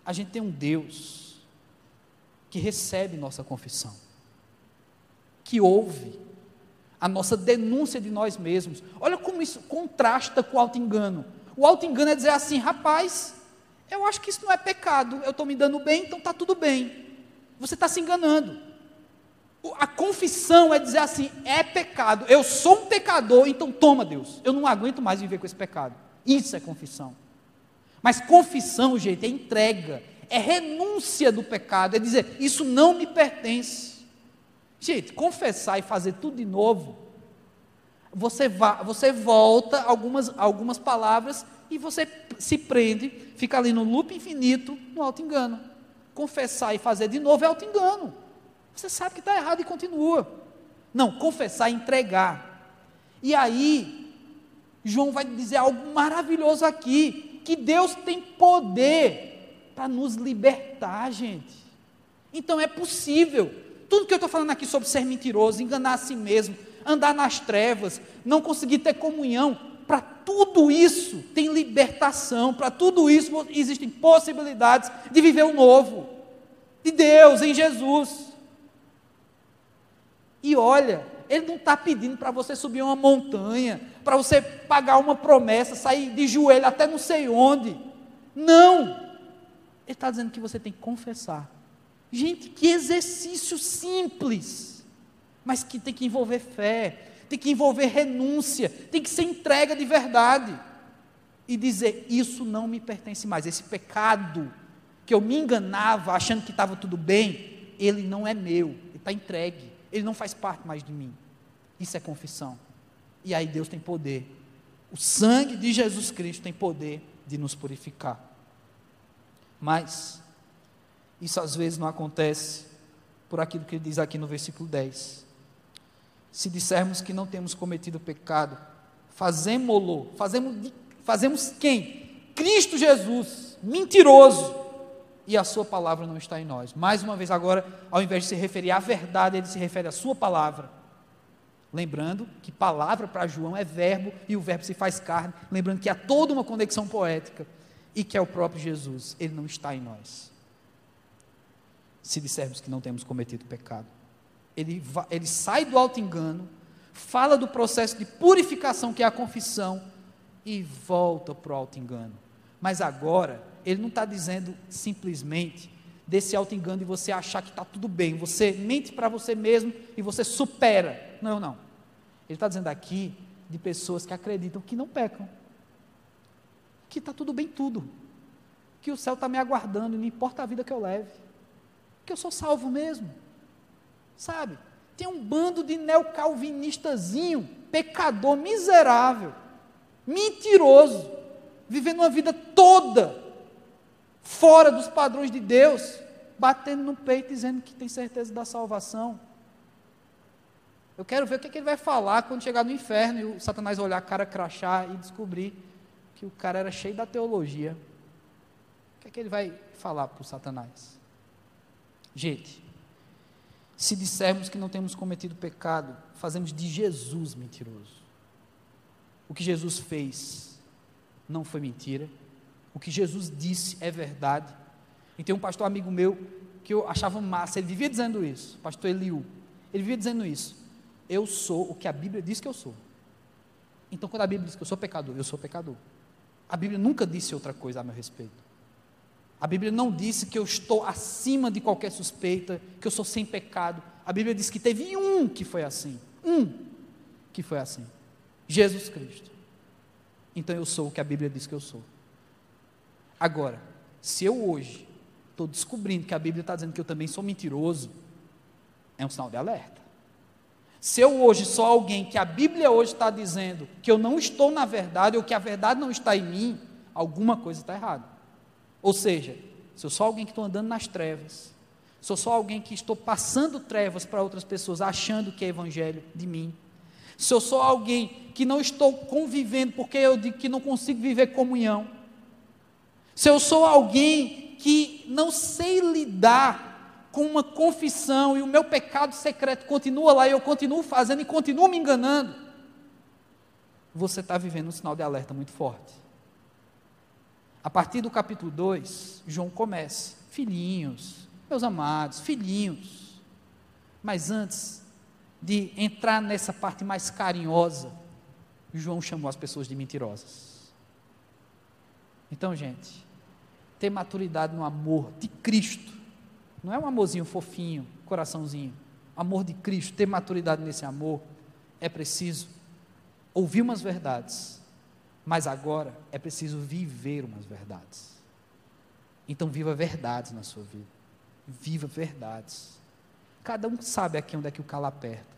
A 0.05 0.15
gente 0.15 0.31
tem 0.31 0.41
um 0.41 0.51
Deus 0.51 1.32
que 2.53 2.59
recebe 2.59 3.17
nossa 3.17 3.43
confissão, 3.43 3.95
que 5.43 5.59
ouve 5.59 6.21
a 7.01 7.09
nossa 7.09 7.35
denúncia 7.35 7.99
de 7.99 8.11
nós 8.11 8.37
mesmos. 8.37 8.83
Olha 9.01 9.17
como 9.17 9.41
isso 9.41 9.61
contrasta 9.61 10.43
com 10.43 10.59
o 10.59 10.61
auto-engano. 10.61 11.25
O 11.57 11.67
auto-engano 11.67 12.11
é 12.11 12.15
dizer 12.15 12.29
assim, 12.29 12.59
rapaz, 12.59 13.37
eu 13.91 14.05
acho 14.05 14.21
que 14.21 14.29
isso 14.29 14.45
não 14.45 14.53
é 14.53 14.59
pecado, 14.59 15.23
eu 15.25 15.31
estou 15.31 15.47
me 15.47 15.55
dando 15.55 15.79
bem, 15.79 16.05
então 16.05 16.19
está 16.19 16.35
tudo 16.35 16.55
bem. 16.55 17.17
Você 17.59 17.73
está 17.73 17.89
se 17.89 18.01
enganando. 18.01 18.61
A 19.79 19.87
confissão 19.87 20.75
é 20.75 20.79
dizer 20.79 20.99
assim: 20.99 21.31
é 21.47 21.63
pecado, 21.63 22.27
eu 22.29 22.45
sou 22.45 22.83
um 22.83 22.87
pecador, 22.87 23.47
então 23.47 23.73
toma, 23.73 24.05
Deus, 24.05 24.43
eu 24.45 24.53
não 24.53 24.67
aguento 24.67 25.01
mais 25.01 25.23
viver 25.23 25.39
com 25.39 25.47
esse 25.47 25.55
pecado. 25.55 25.95
Isso 26.27 26.55
é 26.55 26.61
confissão. 26.61 27.17
Mas 28.03 28.21
confissão, 28.21 28.99
gente, 28.99 29.25
é 29.25 29.29
entrega, 29.29 30.03
é 30.33 30.39
renúncia 30.39 31.31
do 31.31 31.45
pecado, 31.45 31.95
é 31.95 31.99
dizer: 31.99 32.39
isso 32.41 32.65
não 32.65 32.95
me 32.95 33.07
pertence. 33.07 34.07
Gente, 34.81 35.13
confessar 35.13 35.79
e 35.79 35.83
fazer 35.83 36.15
tudo 36.15 36.39
de 36.39 36.45
novo, 36.47 36.97
você, 38.13 38.49
va 38.49 38.83
você 38.83 39.13
volta 39.13 39.83
algumas, 39.83 40.33
algumas 40.39 40.79
palavras 40.79 41.45
e 41.71 41.77
você 41.77 42.09
se 42.39 42.57
prende, 42.57 43.11
fica 43.37 43.59
ali 43.59 43.75
no 43.75 43.85
loop 43.85 44.15
infinito, 44.15 44.77
no 44.95 45.03
auto-engano. 45.03 45.61
Confessar 46.15 46.75
e 46.75 46.79
fazer 46.79 47.09
de 47.09 47.19
novo 47.19 47.45
é 47.45 47.49
auto-engano. 47.49 48.15
Você 48.75 48.89
sabe 48.89 49.15
que 49.15 49.21
está 49.21 49.37
errado 49.37 49.61
e 49.61 49.65
continua. 49.65 50.27
Não, 50.95 51.13
confessar 51.13 51.69
e 51.69 51.75
entregar. 51.75 52.81
E 53.23 53.35
aí, 53.35 54.15
João 54.83 55.13
vai 55.13 55.27
dizer 55.27 55.59
algo 55.59 55.93
maravilhoso 55.93 56.65
aqui: 56.65 57.43
que 57.45 57.55
Deus 57.55 57.95
tem 57.95 58.23
poder 58.23 59.32
para 59.75 59.89
nos 59.89 60.15
libertar, 60.15 61.11
gente. 61.11 61.55
Então 62.33 62.61
é 62.61 62.67
possível. 62.67 63.53
Tudo 63.89 64.07
que 64.07 64.15
eu 64.15 64.17
estou 64.17 64.29
falando 64.29 64.51
aqui 64.51 64.67
sobre 64.67 64.89
ser 64.89 65.05
mentiroso, 65.05 65.63
enganar 65.63 65.95
a 65.95 65.99
si 65.99 66.17
mesmo, 66.17 66.57
andar 66.85 67.15
nas 67.15 67.41
trevas, 67.41 68.01
não 68.25 68.41
conseguir 68.41 68.79
ter 68.79 68.95
comunhão, 68.95 69.59
para 69.87 70.01
tudo 70.01 70.71
isso 70.71 71.23
tem 71.35 71.53
libertação, 71.53 72.55
para 72.55 72.71
tudo 72.71 73.11
isso 73.11 73.47
existem 73.51 73.89
possibilidades 73.89 74.91
de 75.11 75.21
viver 75.21 75.45
o 75.45 75.53
novo, 75.53 76.09
de 76.83 76.91
Deus 76.91 77.43
em 77.43 77.53
Jesus. 77.53 78.33
E 80.43 80.57
olha, 80.57 81.07
Ele 81.29 81.47
não 81.47 81.57
está 81.57 81.77
pedindo 81.77 82.17
para 82.17 82.31
você 82.31 82.57
subir 82.57 82.83
uma 82.83 82.97
montanha, 82.97 83.81
para 84.03 84.17
você 84.17 84.41
pagar 84.41 84.99
uma 84.99 85.15
promessa, 85.15 85.75
sair 85.75 86.11
de 86.11 86.27
joelho 86.27 86.67
até 86.67 86.87
não 86.87 86.99
sei 86.99 87.29
onde. 87.29 87.77
Não! 88.35 89.12
Ele 89.93 89.97
está 89.97 90.11
dizendo 90.11 90.31
que 90.31 90.41
você 90.41 90.59
tem 90.59 90.73
que 90.73 90.79
confessar. 90.79 91.51
Gente, 92.11 92.49
que 92.49 92.67
exercício 92.67 93.59
simples, 93.59 94.83
mas 95.45 95.63
que 95.63 95.79
tem 95.79 95.93
que 95.93 96.07
envolver 96.07 96.39
fé, 96.39 97.11
tem 97.29 97.39
que 97.39 97.51
envolver 97.51 97.87
renúncia, 97.87 98.71
tem 98.71 99.03
que 99.03 99.11
ser 99.11 99.23
entrega 99.23 99.77
de 99.77 99.85
verdade. 99.85 100.59
E 101.47 101.59
dizer: 101.59 102.07
Isso 102.09 102.43
não 102.43 102.67
me 102.67 102.81
pertence 102.81 103.27
mais. 103.27 103.45
Esse 103.45 103.65
pecado 103.65 104.51
que 105.05 105.13
eu 105.13 105.21
me 105.21 105.37
enganava 105.37 106.13
achando 106.13 106.43
que 106.43 106.53
estava 106.53 106.75
tudo 106.75 106.97
bem, 106.97 107.75
ele 107.79 108.03
não 108.03 108.27
é 108.27 108.33
meu, 108.33 108.69
ele 108.69 108.97
está 108.97 109.13
entregue, 109.13 109.71
ele 109.93 110.05
não 110.05 110.15
faz 110.15 110.33
parte 110.33 110.67
mais 110.67 110.83
de 110.83 110.91
mim. 110.91 111.13
Isso 111.79 111.99
é 111.99 112.01
confissão. 112.01 112.59
E 113.23 113.35
aí 113.35 113.47
Deus 113.47 113.69
tem 113.69 113.79
poder. 113.79 114.27
O 114.91 114.97
sangue 114.97 115.55
de 115.55 115.71
Jesus 115.71 116.11
Cristo 116.11 116.43
tem 116.43 116.53
poder 116.53 117.03
de 117.27 117.37
nos 117.37 117.55
purificar. 117.55 118.32
Mas, 119.63 120.21
isso 121.23 121.41
às 121.41 121.57
vezes 121.57 121.79
não 121.79 121.87
acontece 121.87 122.67
por 123.31 123.41
aquilo 123.41 123.65
que 123.65 123.77
ele 123.77 123.85
diz 123.85 123.99
aqui 123.99 124.19
no 124.19 124.27
versículo 124.27 124.69
10 124.69 125.23
se 126.33 126.49
dissermos 126.49 127.03
que 127.03 127.13
não 127.13 127.27
temos 127.27 127.53
cometido 127.53 128.01
pecado, 128.01 128.57
fazemos-lo, 129.11 130.11
fazemos, 130.17 130.73
fazemos 131.05 131.55
quem? 131.61 132.11
Cristo 132.35 132.79
Jesus, 132.79 133.59
mentiroso, 133.63 134.63
e 135.27 135.37
a 135.37 135.45
sua 135.45 135.65
palavra 135.65 136.07
não 136.07 136.17
está 136.17 136.41
em 136.41 136.45
nós. 136.45 136.73
Mais 136.73 137.03
uma 137.03 137.15
vez, 137.15 137.31
agora, 137.31 137.65
ao 137.91 138.03
invés 138.03 138.25
de 138.25 138.31
se 138.31 138.35
referir 138.35 138.71
à 138.71 138.79
verdade, 138.79 139.37
ele 139.37 139.47
se 139.47 139.59
refere 139.59 139.87
à 139.87 139.93
sua 139.93 140.15
palavra. 140.15 140.71
Lembrando 141.73 142.27
que 142.43 142.51
palavra 142.51 143.07
para 143.07 143.27
João 143.27 143.57
é 143.57 143.63
verbo 143.63 144.13
e 144.29 144.37
o 144.37 144.41
verbo 144.41 144.65
se 144.65 144.75
faz 144.75 144.99
carne. 144.99 145.33
Lembrando 145.51 145.81
que 145.81 145.89
há 145.89 145.95
toda 145.95 146.33
uma 146.33 146.43
conexão 146.43 146.89
poética 146.89 147.47
e 147.95 148.03
que 148.05 148.17
é 148.17 148.21
o 148.21 148.27
próprio 148.27 148.61
Jesus, 148.61 149.17
ele 149.19 149.35
não 149.35 149.47
está 149.47 149.75
em 149.75 149.81
nós. 149.81 150.31
Se 152.03 152.21
dissermos 152.21 152.61
que 152.61 152.71
não 152.71 152.81
temos 152.81 153.05
cometido 153.05 153.45
pecado 153.45 153.87
ele, 154.57 154.83
ele 155.11 155.27
sai 155.27 155.65
do 155.65 155.79
alto 155.79 155.99
engano, 155.99 156.49
fala 156.93 157.37
do 157.37 157.49
processo 157.49 157.97
de 157.97 158.05
purificação 158.05 158.93
que 158.93 159.03
é 159.03 159.07
a 159.07 159.11
confissão 159.11 159.83
e 160.45 160.63
volta 160.63 161.35
para 161.35 161.53
o 161.53 161.57
alto 161.57 161.79
engano. 161.79 162.15
Mas 162.61 162.81
agora, 162.81 163.43
ele 163.65 163.81
não 163.81 163.89
está 163.89 164.05
dizendo 164.05 164.55
simplesmente 164.69 165.71
desse 166.07 166.37
alto 166.37 166.55
engano 166.55 166.79
de 166.79 166.85
você 166.85 167.11
achar 167.11 167.43
que 167.43 167.51
está 167.51 167.65
tudo 167.65 167.89
bem, 167.89 168.17
você 168.17 168.53
mente 168.53 168.93
para 168.93 169.09
você 169.09 169.35
mesmo 169.35 169.73
e 169.97 170.03
você 170.03 170.23
supera. 170.23 171.19
Não, 171.23 171.41
não. 171.41 171.57
Ele 172.29 172.37
está 172.37 172.49
dizendo 172.49 172.69
aqui 172.69 173.15
de 173.49 173.59
pessoas 173.59 174.05
que 174.05 174.13
acreditam 174.13 174.61
que 174.61 174.77
não 174.77 174.89
pecam, 174.89 175.29
que 176.93 176.99
está 176.99 177.13
tudo 177.13 177.33
bem 177.33 177.49
tudo, 177.49 177.89
que 178.81 178.93
o 178.93 178.97
céu 178.97 179.15
está 179.15 179.29
me 179.29 179.39
aguardando, 179.39 179.97
não 179.97 180.05
importa 180.05 180.43
a 180.43 180.47
vida 180.47 180.63
que 180.63 180.73
eu 180.73 180.79
leve, 180.79 181.11
que 182.05 182.13
eu 182.13 182.17
sou 182.17 182.31
salvo 182.31 182.71
mesmo. 182.71 183.11
Sabe? 184.17 184.59
tem 184.97 185.07
um 185.07 185.21
bando 185.21 185.65
de 185.65 185.77
neocalvinistazinho, 185.77 187.49
pecador, 187.73 188.37
miserável, 188.37 189.35
mentiroso, 190.07 191.11
vivendo 191.69 192.01
uma 192.01 192.11
vida 192.11 192.33
toda 192.33 193.21
fora 194.23 194.71
dos 194.71 194.87
padrões 194.87 195.31
de 195.31 195.41
Deus, 195.41 195.99
batendo 196.39 196.83
no 196.83 196.95
peito 196.95 197.31
dizendo 197.31 197.63
que 197.63 197.75
tem 197.75 197.89
certeza 197.89 198.33
da 198.33 198.45
salvação. 198.45 199.19
Eu 200.97 201.05
quero 201.05 201.27
ver 201.27 201.37
o 201.37 201.39
que, 201.39 201.49
é 201.49 201.51
que 201.51 201.59
ele 201.59 201.65
vai 201.65 201.77
falar 201.77 202.23
quando 202.23 202.43
chegar 202.43 202.65
no 202.65 202.71
inferno 202.71 203.19
e 203.19 203.25
o 203.25 203.41
Satanás 203.41 203.79
olhar 203.79 203.97
a 203.97 204.03
cara 204.03 204.27
crachar 204.27 204.89
e 204.89 204.97
descobrir 204.99 205.53
que 206.23 206.27
o 206.27 206.31
cara 206.31 206.61
era 206.61 206.71
cheio 206.71 206.95
da 206.95 207.05
teologia. 207.05 207.77
O 208.97 209.01
que 209.01 209.09
é 209.09 209.11
que 209.11 209.19
ele 209.19 209.29
vai 209.29 209.53
falar 209.77 210.07
para 210.07 210.23
o 210.23 210.25
Satanás? 210.25 210.97
Gente, 212.15 212.63
se 213.77 213.97
dissermos 213.97 214.49
que 214.49 214.57
não 214.57 214.69
temos 214.69 214.95
cometido 214.95 215.35
pecado, 215.35 215.97
fazemos 216.15 216.53
de 216.53 216.69
Jesus 216.69 217.35
mentiroso. 217.35 218.05
O 219.29 219.35
que 219.35 219.43
Jesus 219.43 219.81
fez 219.81 220.61
não 221.29 221.43
foi 221.43 221.61
mentira. 221.61 222.09
O 222.73 222.79
que 222.79 222.93
Jesus 222.93 223.29
disse 223.29 223.77
é 223.81 223.91
verdade. 223.91 224.55
E 225.19 225.25
tem 225.25 225.35
um 225.35 225.41
pastor 225.41 225.67
amigo 225.67 225.91
meu 225.91 226.17
que 226.63 226.73
eu 226.73 226.89
achava 226.89 227.21
massa, 227.21 227.59
ele 227.59 227.67
vivia 227.67 227.91
dizendo 227.91 228.25
isso, 228.25 228.61
pastor 228.63 228.91
Eliu. 228.91 229.27
Ele 229.75 229.83
vivia 229.83 229.97
dizendo 229.97 230.25
isso. 230.25 230.55
Eu 231.09 231.27
sou 231.27 231.69
o 231.69 231.75
que 231.75 231.89
a 231.89 231.93
Bíblia 231.93 232.23
diz 232.23 232.41
que 232.41 232.47
eu 232.47 232.55
sou. 232.55 232.75
Então, 233.91 234.09
quando 234.09 234.23
a 234.23 234.27
Bíblia 234.29 234.47
diz 234.47 234.55
que 234.55 234.63
eu 234.63 234.67
sou 234.67 234.79
pecador, 234.79 235.17
eu 235.17 235.25
sou 235.25 235.37
pecador. 235.37 235.75
A 236.53 236.57
Bíblia 236.59 236.79
nunca 236.79 237.07
disse 237.07 237.35
outra 237.35 237.55
coisa 237.55 237.81
a 237.81 237.83
meu 237.83 237.95
respeito. 237.95 238.45
A 239.41 239.47
Bíblia 239.47 239.73
não 239.73 239.91
disse 239.91 240.27
que 240.27 240.39
eu 240.39 240.45
estou 240.45 240.85
acima 240.85 241.51
de 241.51 241.63
qualquer 241.63 241.91
suspeita, 241.91 242.61
que 242.79 242.87
eu 242.87 242.91
sou 242.91 243.07
sem 243.07 243.25
pecado. 243.25 243.83
A 244.05 244.13
Bíblia 244.13 244.35
diz 244.35 244.51
que 244.51 244.61
teve 244.61 244.95
um 244.95 245.27
que 245.27 245.47
foi 245.47 245.65
assim. 245.65 245.99
Um 246.23 246.53
que 247.33 247.43
foi 247.43 247.59
assim. 247.59 247.87
Jesus 248.47 248.91
Cristo. 248.91 249.31
Então 250.37 250.55
eu 250.55 250.67
sou 250.67 250.89
o 250.89 250.91
que 250.91 251.01
a 251.01 251.05
Bíblia 251.05 251.31
diz 251.31 251.47
que 251.47 251.55
eu 251.55 251.61
sou. 251.61 251.83
Agora, 253.19 253.59
se 254.03 254.27
eu 254.27 254.49
hoje 254.49 254.87
estou 255.31 255.47
descobrindo 255.47 256.07
que 256.07 256.13
a 256.15 256.19
Bíblia 256.19 256.43
está 256.43 256.55
dizendo 256.55 256.75
que 256.75 256.81
eu 256.81 256.85
também 256.85 257.09
sou 257.09 257.25
mentiroso, 257.25 257.91
é 258.99 259.07
um 259.07 259.11
sinal 259.11 259.31
de 259.31 259.39
alerta. 259.39 259.81
Se 260.83 261.01
eu 261.01 261.23
hoje 261.23 261.45
sou 261.45 261.65
alguém 261.65 262.05
que 262.05 262.19
a 262.19 262.25
Bíblia 262.25 262.69
hoje 262.69 262.93
está 262.93 263.09
dizendo 263.09 263.69
que 263.81 263.89
eu 263.89 263.97
não 263.97 264.19
estou 264.19 264.51
na 264.51 264.65
verdade, 264.65 265.17
ou 265.17 265.23
que 265.23 265.33
a 265.33 265.39
verdade 265.39 265.79
não 265.79 265.93
está 265.93 266.17
em 266.17 266.25
mim, 266.25 266.61
alguma 266.93 267.37
coisa 267.37 267.61
está 267.61 267.75
errada. 267.75 268.03
Ou 268.83 268.93
seja, 268.93 269.37
se 269.77 269.87
eu 269.87 269.91
sou 269.91 270.09
alguém 270.09 270.25
que 270.25 270.33
estou 270.33 270.43
andando 270.43 270.67
nas 270.67 270.89
trevas, 270.89 271.55
sou 272.01 272.33
alguém 272.33 272.61
que 272.61 272.75
estou 272.75 272.97
passando 272.97 273.61
trevas 273.61 274.05
para 274.05 274.25
outras 274.25 274.43
pessoas, 274.43 274.81
achando 274.81 275.31
que 275.31 275.45
é 275.45 275.49
evangelho 275.49 276.03
de 276.13 276.27
mim, 276.27 276.53
se 277.17 277.33
eu 277.33 277.41
sou 277.41 277.63
alguém 277.63 278.33
que 278.35 278.45
não 278.45 278.61
estou 278.61 278.93
convivendo 278.93 279.75
porque 279.75 279.99
eu 279.99 280.17
digo 280.17 280.37
que 280.37 280.49
não 280.49 280.61
consigo 280.61 281.01
viver 281.01 281.29
comunhão, 281.29 281.87
se 283.15 283.31
eu 283.31 283.39
sou 283.39 283.65
alguém 283.65 284.57
que 284.59 285.05
não 285.07 285.31
sei 285.31 285.79
lidar 285.79 286.72
com 287.13 287.27
uma 287.27 287.45
confissão 287.45 288.37
e 288.37 288.43
o 288.43 288.47
meu 288.47 288.65
pecado 288.65 289.15
secreto 289.15 289.67
continua 289.67 290.15
lá 290.15 290.27
e 290.27 290.33
eu 290.33 290.41
continuo 290.41 290.83
fazendo 290.83 291.21
e 291.21 291.25
continuo 291.25 291.69
me 291.69 291.77
enganando, 291.77 292.35
você 293.95 294.21
está 294.21 294.39
vivendo 294.39 294.69
um 294.69 294.73
sinal 294.73 294.97
de 294.97 295.03
alerta 295.03 295.35
muito 295.35 295.53
forte. 295.53 295.93
A 297.63 297.69
partir 297.71 298.01
do 298.01 298.11
capítulo 298.11 298.51
2, 298.51 299.23
João 299.29 299.51
começa: 299.51 300.17
Filhinhos, 300.31 301.29
meus 301.49 301.63
amados, 301.63 302.21
filhinhos. 302.21 303.21
Mas 304.03 304.31
antes 304.31 304.83
de 305.41 305.73
entrar 305.77 306.21
nessa 306.21 306.53
parte 306.53 306.83
mais 306.83 307.11
carinhosa, 307.11 307.93
João 308.75 309.01
chamou 309.01 309.29
as 309.29 309.37
pessoas 309.37 309.69
de 309.69 309.77
mentirosas. 309.77 310.73
Então, 312.33 312.57
gente, 312.57 313.07
ter 313.79 313.91
maturidade 313.91 314.57
no 314.57 314.65
amor 314.65 315.13
de 315.21 315.29
Cristo 315.29 316.02
não 316.63 316.73
é 316.73 316.79
um 316.79 316.87
amorzinho 316.87 317.25
fofinho, 317.25 317.87
coraçãozinho. 318.07 318.73
Amor 319.17 319.45
de 319.45 319.53
Cristo, 319.53 319.95
ter 319.95 320.07
maturidade 320.07 320.63
nesse 320.63 320.85
amor, 320.85 321.21
é 321.81 321.89
preciso 321.89 322.49
ouvir 323.35 323.63
umas 323.63 323.81
verdades, 323.81 324.61
mas 325.27 325.47
agora 325.47 325.93
é 326.13 326.19
preciso 326.19 326.59
viver 326.59 327.25
umas 327.25 327.45
verdades. 327.45 328.13
Então, 329.29 329.49
viva 329.49 329.75
verdades 329.75 330.33
na 330.33 330.43
sua 330.43 330.63
vida. 330.63 330.87
Viva 331.47 331.87
verdades. 331.87 332.79
Cada 333.43 333.67
um 333.67 333.81
sabe 333.81 334.19
aqui 334.19 334.37
onde 334.37 334.47
é 334.47 334.51
que 334.51 334.61
o 334.61 334.65
calo 334.65 334.87
aperta. 334.87 335.33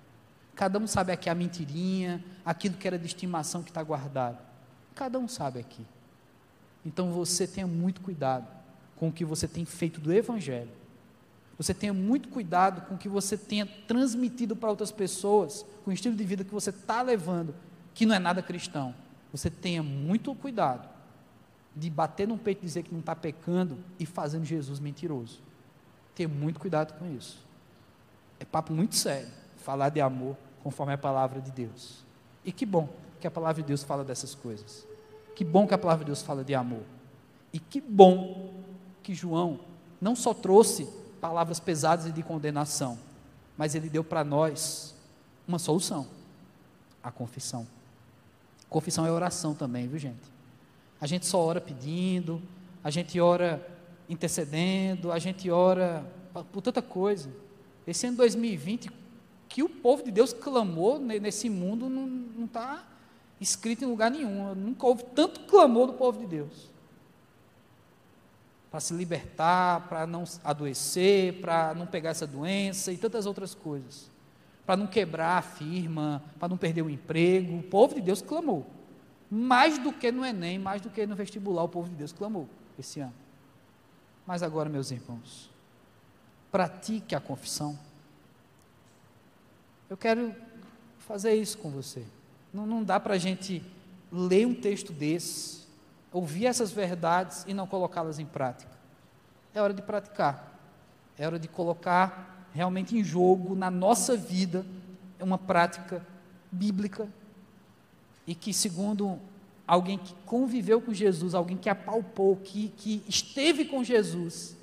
Cada 0.55 0.79
um 0.79 0.87
sabe 0.87 1.11
aqui 1.12 1.29
a 1.29 1.35
mentirinha, 1.35 2.22
aquilo 2.45 2.77
que 2.77 2.87
era 2.87 2.99
de 2.99 3.07
estimação 3.07 3.62
que 3.62 3.70
está 3.70 3.83
guardado. 3.83 4.39
Cada 4.95 5.18
um 5.18 5.27
sabe 5.27 5.59
aqui. 5.59 5.85
Então 6.85 7.11
você 7.12 7.47
tenha 7.47 7.66
muito 7.66 8.01
cuidado 8.01 8.47
com 8.97 9.09
o 9.09 9.12
que 9.12 9.25
você 9.25 9.49
tem 9.49 9.64
feito 9.64 10.01
do 10.01 10.12
Evangelho 10.12 10.84
você 11.57 11.72
tenha 11.72 11.92
muito 11.92 12.28
cuidado 12.28 12.82
com 12.82 12.94
o 12.94 12.98
que 12.98 13.09
você 13.09 13.36
tenha 13.36 13.66
transmitido 13.86 14.57
para 14.57 14.70
outras 14.70 14.90
pessoas, 14.90 15.64
com 15.84 15.90
o 15.90 15.94
estilo 15.94 16.16
de 16.16 16.24
vida 16.24 16.44
que 16.44 16.52
você 16.52 16.70
está 16.70 17.00
levando, 17.00 17.55
que 17.94 18.05
não 18.05 18.14
é 18.14 18.18
nada 18.18 18.42
cristão. 18.42 18.94
Você 19.32 19.48
tenha 19.48 19.82
muito 19.82 20.34
cuidado 20.34 20.88
de 21.74 21.90
bater 21.90 22.26
no 22.26 22.38
peito 22.38 22.62
e 22.62 22.66
dizer 22.66 22.82
que 22.82 22.92
não 22.92 23.00
está 23.00 23.14
pecando 23.14 23.78
e 23.98 24.07
fazendo 24.07 24.44
Jesus 24.44 24.80
mentiroso. 24.80 25.40
Tenha 26.14 26.28
muito 26.28 26.61
cuidado 26.61 26.98
com 26.98 27.11
isso. 27.16 27.44
É 28.38 28.44
papo 28.44 28.72
muito 28.72 28.94
sério 28.96 29.28
falar 29.57 29.88
de 29.88 30.00
amor 30.00 30.36
conforme 30.62 30.92
a 30.92 30.98
palavra 30.98 31.40
de 31.40 31.50
Deus. 31.50 32.05
E 32.44 32.52
que 32.52 32.66
bom 32.66 32.88
que 33.20 33.26
a 33.26 33.30
palavra 33.30 33.62
de 33.62 33.66
Deus 33.66 33.82
fala 33.82 34.05
dessas 34.05 34.34
coisas. 34.34 34.86
Que 35.34 35.44
bom 35.44 35.66
que 35.66 35.74
a 35.74 35.78
palavra 35.78 36.05
de 36.05 36.11
Deus 36.11 36.22
fala 36.22 36.44
de 36.44 36.55
amor. 36.55 36.82
E 37.52 37.59
que 37.59 37.80
bom 37.80 38.52
que 39.02 39.14
João 39.14 39.61
não 40.00 40.14
só 40.14 40.34
trouxe 40.34 40.88
palavras 41.25 41.59
pesadas 41.59 42.05
e 42.05 42.12
de 42.12 42.22
condenação, 42.22 42.99
mas 43.57 43.75
ele 43.75 43.89
deu 43.89 44.05
para 44.05 44.22
nós 44.22 44.95
uma 45.49 45.59
solução: 45.59 46.07
a 47.03 47.11
confissão. 47.11 47.66
Confissão 48.68 49.07
é 49.07 49.11
oração 49.11 49.55
também, 49.55 49.89
viu, 49.89 49.99
gente? 49.99 50.31
A 51.01 51.07
gente 51.07 51.25
só 51.25 51.41
ora 51.41 51.62
pedindo, 51.62 52.43
a 52.83 52.91
gente 52.91 53.18
ora 53.18 53.66
intercedendo, 54.07 55.11
a 55.11 55.18
gente 55.18 55.51
ora 55.51 56.05
por 56.53 56.61
tanta 56.61 56.83
coisa. 56.83 57.31
Esse 57.87 58.07
ano 58.07 58.18
2020, 58.18 58.91
que 59.49 59.62
o 59.62 59.68
povo 59.70 60.03
de 60.03 60.11
Deus 60.11 60.35
clamou 60.35 60.99
nesse 60.99 61.49
mundo 61.49 61.89
não 61.89 62.45
está 62.45 62.85
escrito 63.41 63.83
em 63.83 63.89
lugar 63.89 64.11
nenhum. 64.11 64.55
Nunca 64.55 64.87
houve 64.87 65.05
tanto 65.14 65.41
clamor 65.41 65.87
do 65.87 65.95
povo 65.95 66.20
de 66.20 66.27
Deus 66.27 66.74
para 68.75 68.81
se 68.81 68.93
libertar, 68.93 69.87
para 69.89 70.05
não 70.05 70.25
adoecer, 70.43 71.41
para 71.41 71.72
não 71.75 71.87
pegar 71.87 72.11
essa 72.11 72.27
doença 72.27 72.91
e 72.91 72.97
tantas 72.97 73.25
outras 73.25 73.55
coisas. 73.55 74.11
Para 74.66 74.77
não 74.77 74.89
quebrar 74.89 75.39
a 75.39 75.43
firma, 75.43 76.20
para 76.41 76.49
não 76.49 76.57
perder 76.57 76.83
o 76.83 76.91
emprego. 76.91 77.57
O 77.57 77.62
povo 77.62 77.95
de 77.95 78.01
Deus 78.01 78.20
clamou. 78.20 78.66
Mais 79.31 79.79
do 79.79 79.93
que 79.93 80.11
no 80.11 80.27
Enem, 80.27 80.59
mais 80.59 80.83
do 80.83 80.91
que 80.91 81.07
no 81.07 81.14
vestibular, 81.14 81.62
o 81.62 81.68
povo 81.68 81.89
de 81.89 81.95
Deus 81.95 82.12
clamou 82.12 82.49
esse 82.77 82.99
ano. 82.99 83.14
Mas 84.27 84.43
agora, 84.43 84.68
meus 84.68 84.91
irmãos, 84.91 85.49
pratique 86.51 87.14
a 87.14 87.20
confissão. 87.20 87.79
Eu 89.89 89.97
quero 89.97 90.35
fazer 90.99 91.37
isso 91.37 91.59
com 91.59 91.70
você. 91.70 92.05
Não, 92.53 92.66
não 92.66 92.83
dá 92.83 92.99
para 92.99 93.14
a 93.14 93.18
gente 93.18 93.62
ler 94.11 94.49
um 94.49 94.55
texto 94.55 94.93
desse 94.93 95.63
ouvir 96.14 96.46
essas 96.46 96.70
verdades 96.70 97.44
e 97.44 97.52
não 97.52 97.66
colocá-las 97.66 98.20
em 98.20 98.24
prática. 98.24 98.70
É 99.52 99.60
hora 99.60 99.74
de 99.74 99.82
praticar. 99.82 100.56
É 101.18 101.26
hora 101.26 101.40
de 101.40 101.48
colocar 101.48 102.48
realmente 102.54 102.96
em 102.96 103.02
jogo 103.02 103.56
na 103.56 103.68
nossa 103.68 104.16
vida 104.16 104.64
uma 105.20 105.36
prática 105.36 106.06
bíblica 106.52 107.08
e 108.26 108.34
que, 108.34 108.54
segundo 108.54 109.18
alguém 109.66 109.98
que 109.98 110.14
conviveu 110.24 110.80
com 110.80 110.94
Jesus, 110.94 111.34
alguém 111.34 111.56
que 111.56 111.68
apalpou, 111.68 112.36
que, 112.36 112.68
que 112.76 113.02
esteve 113.08 113.64
com 113.64 113.82
Jesus, 113.82 114.56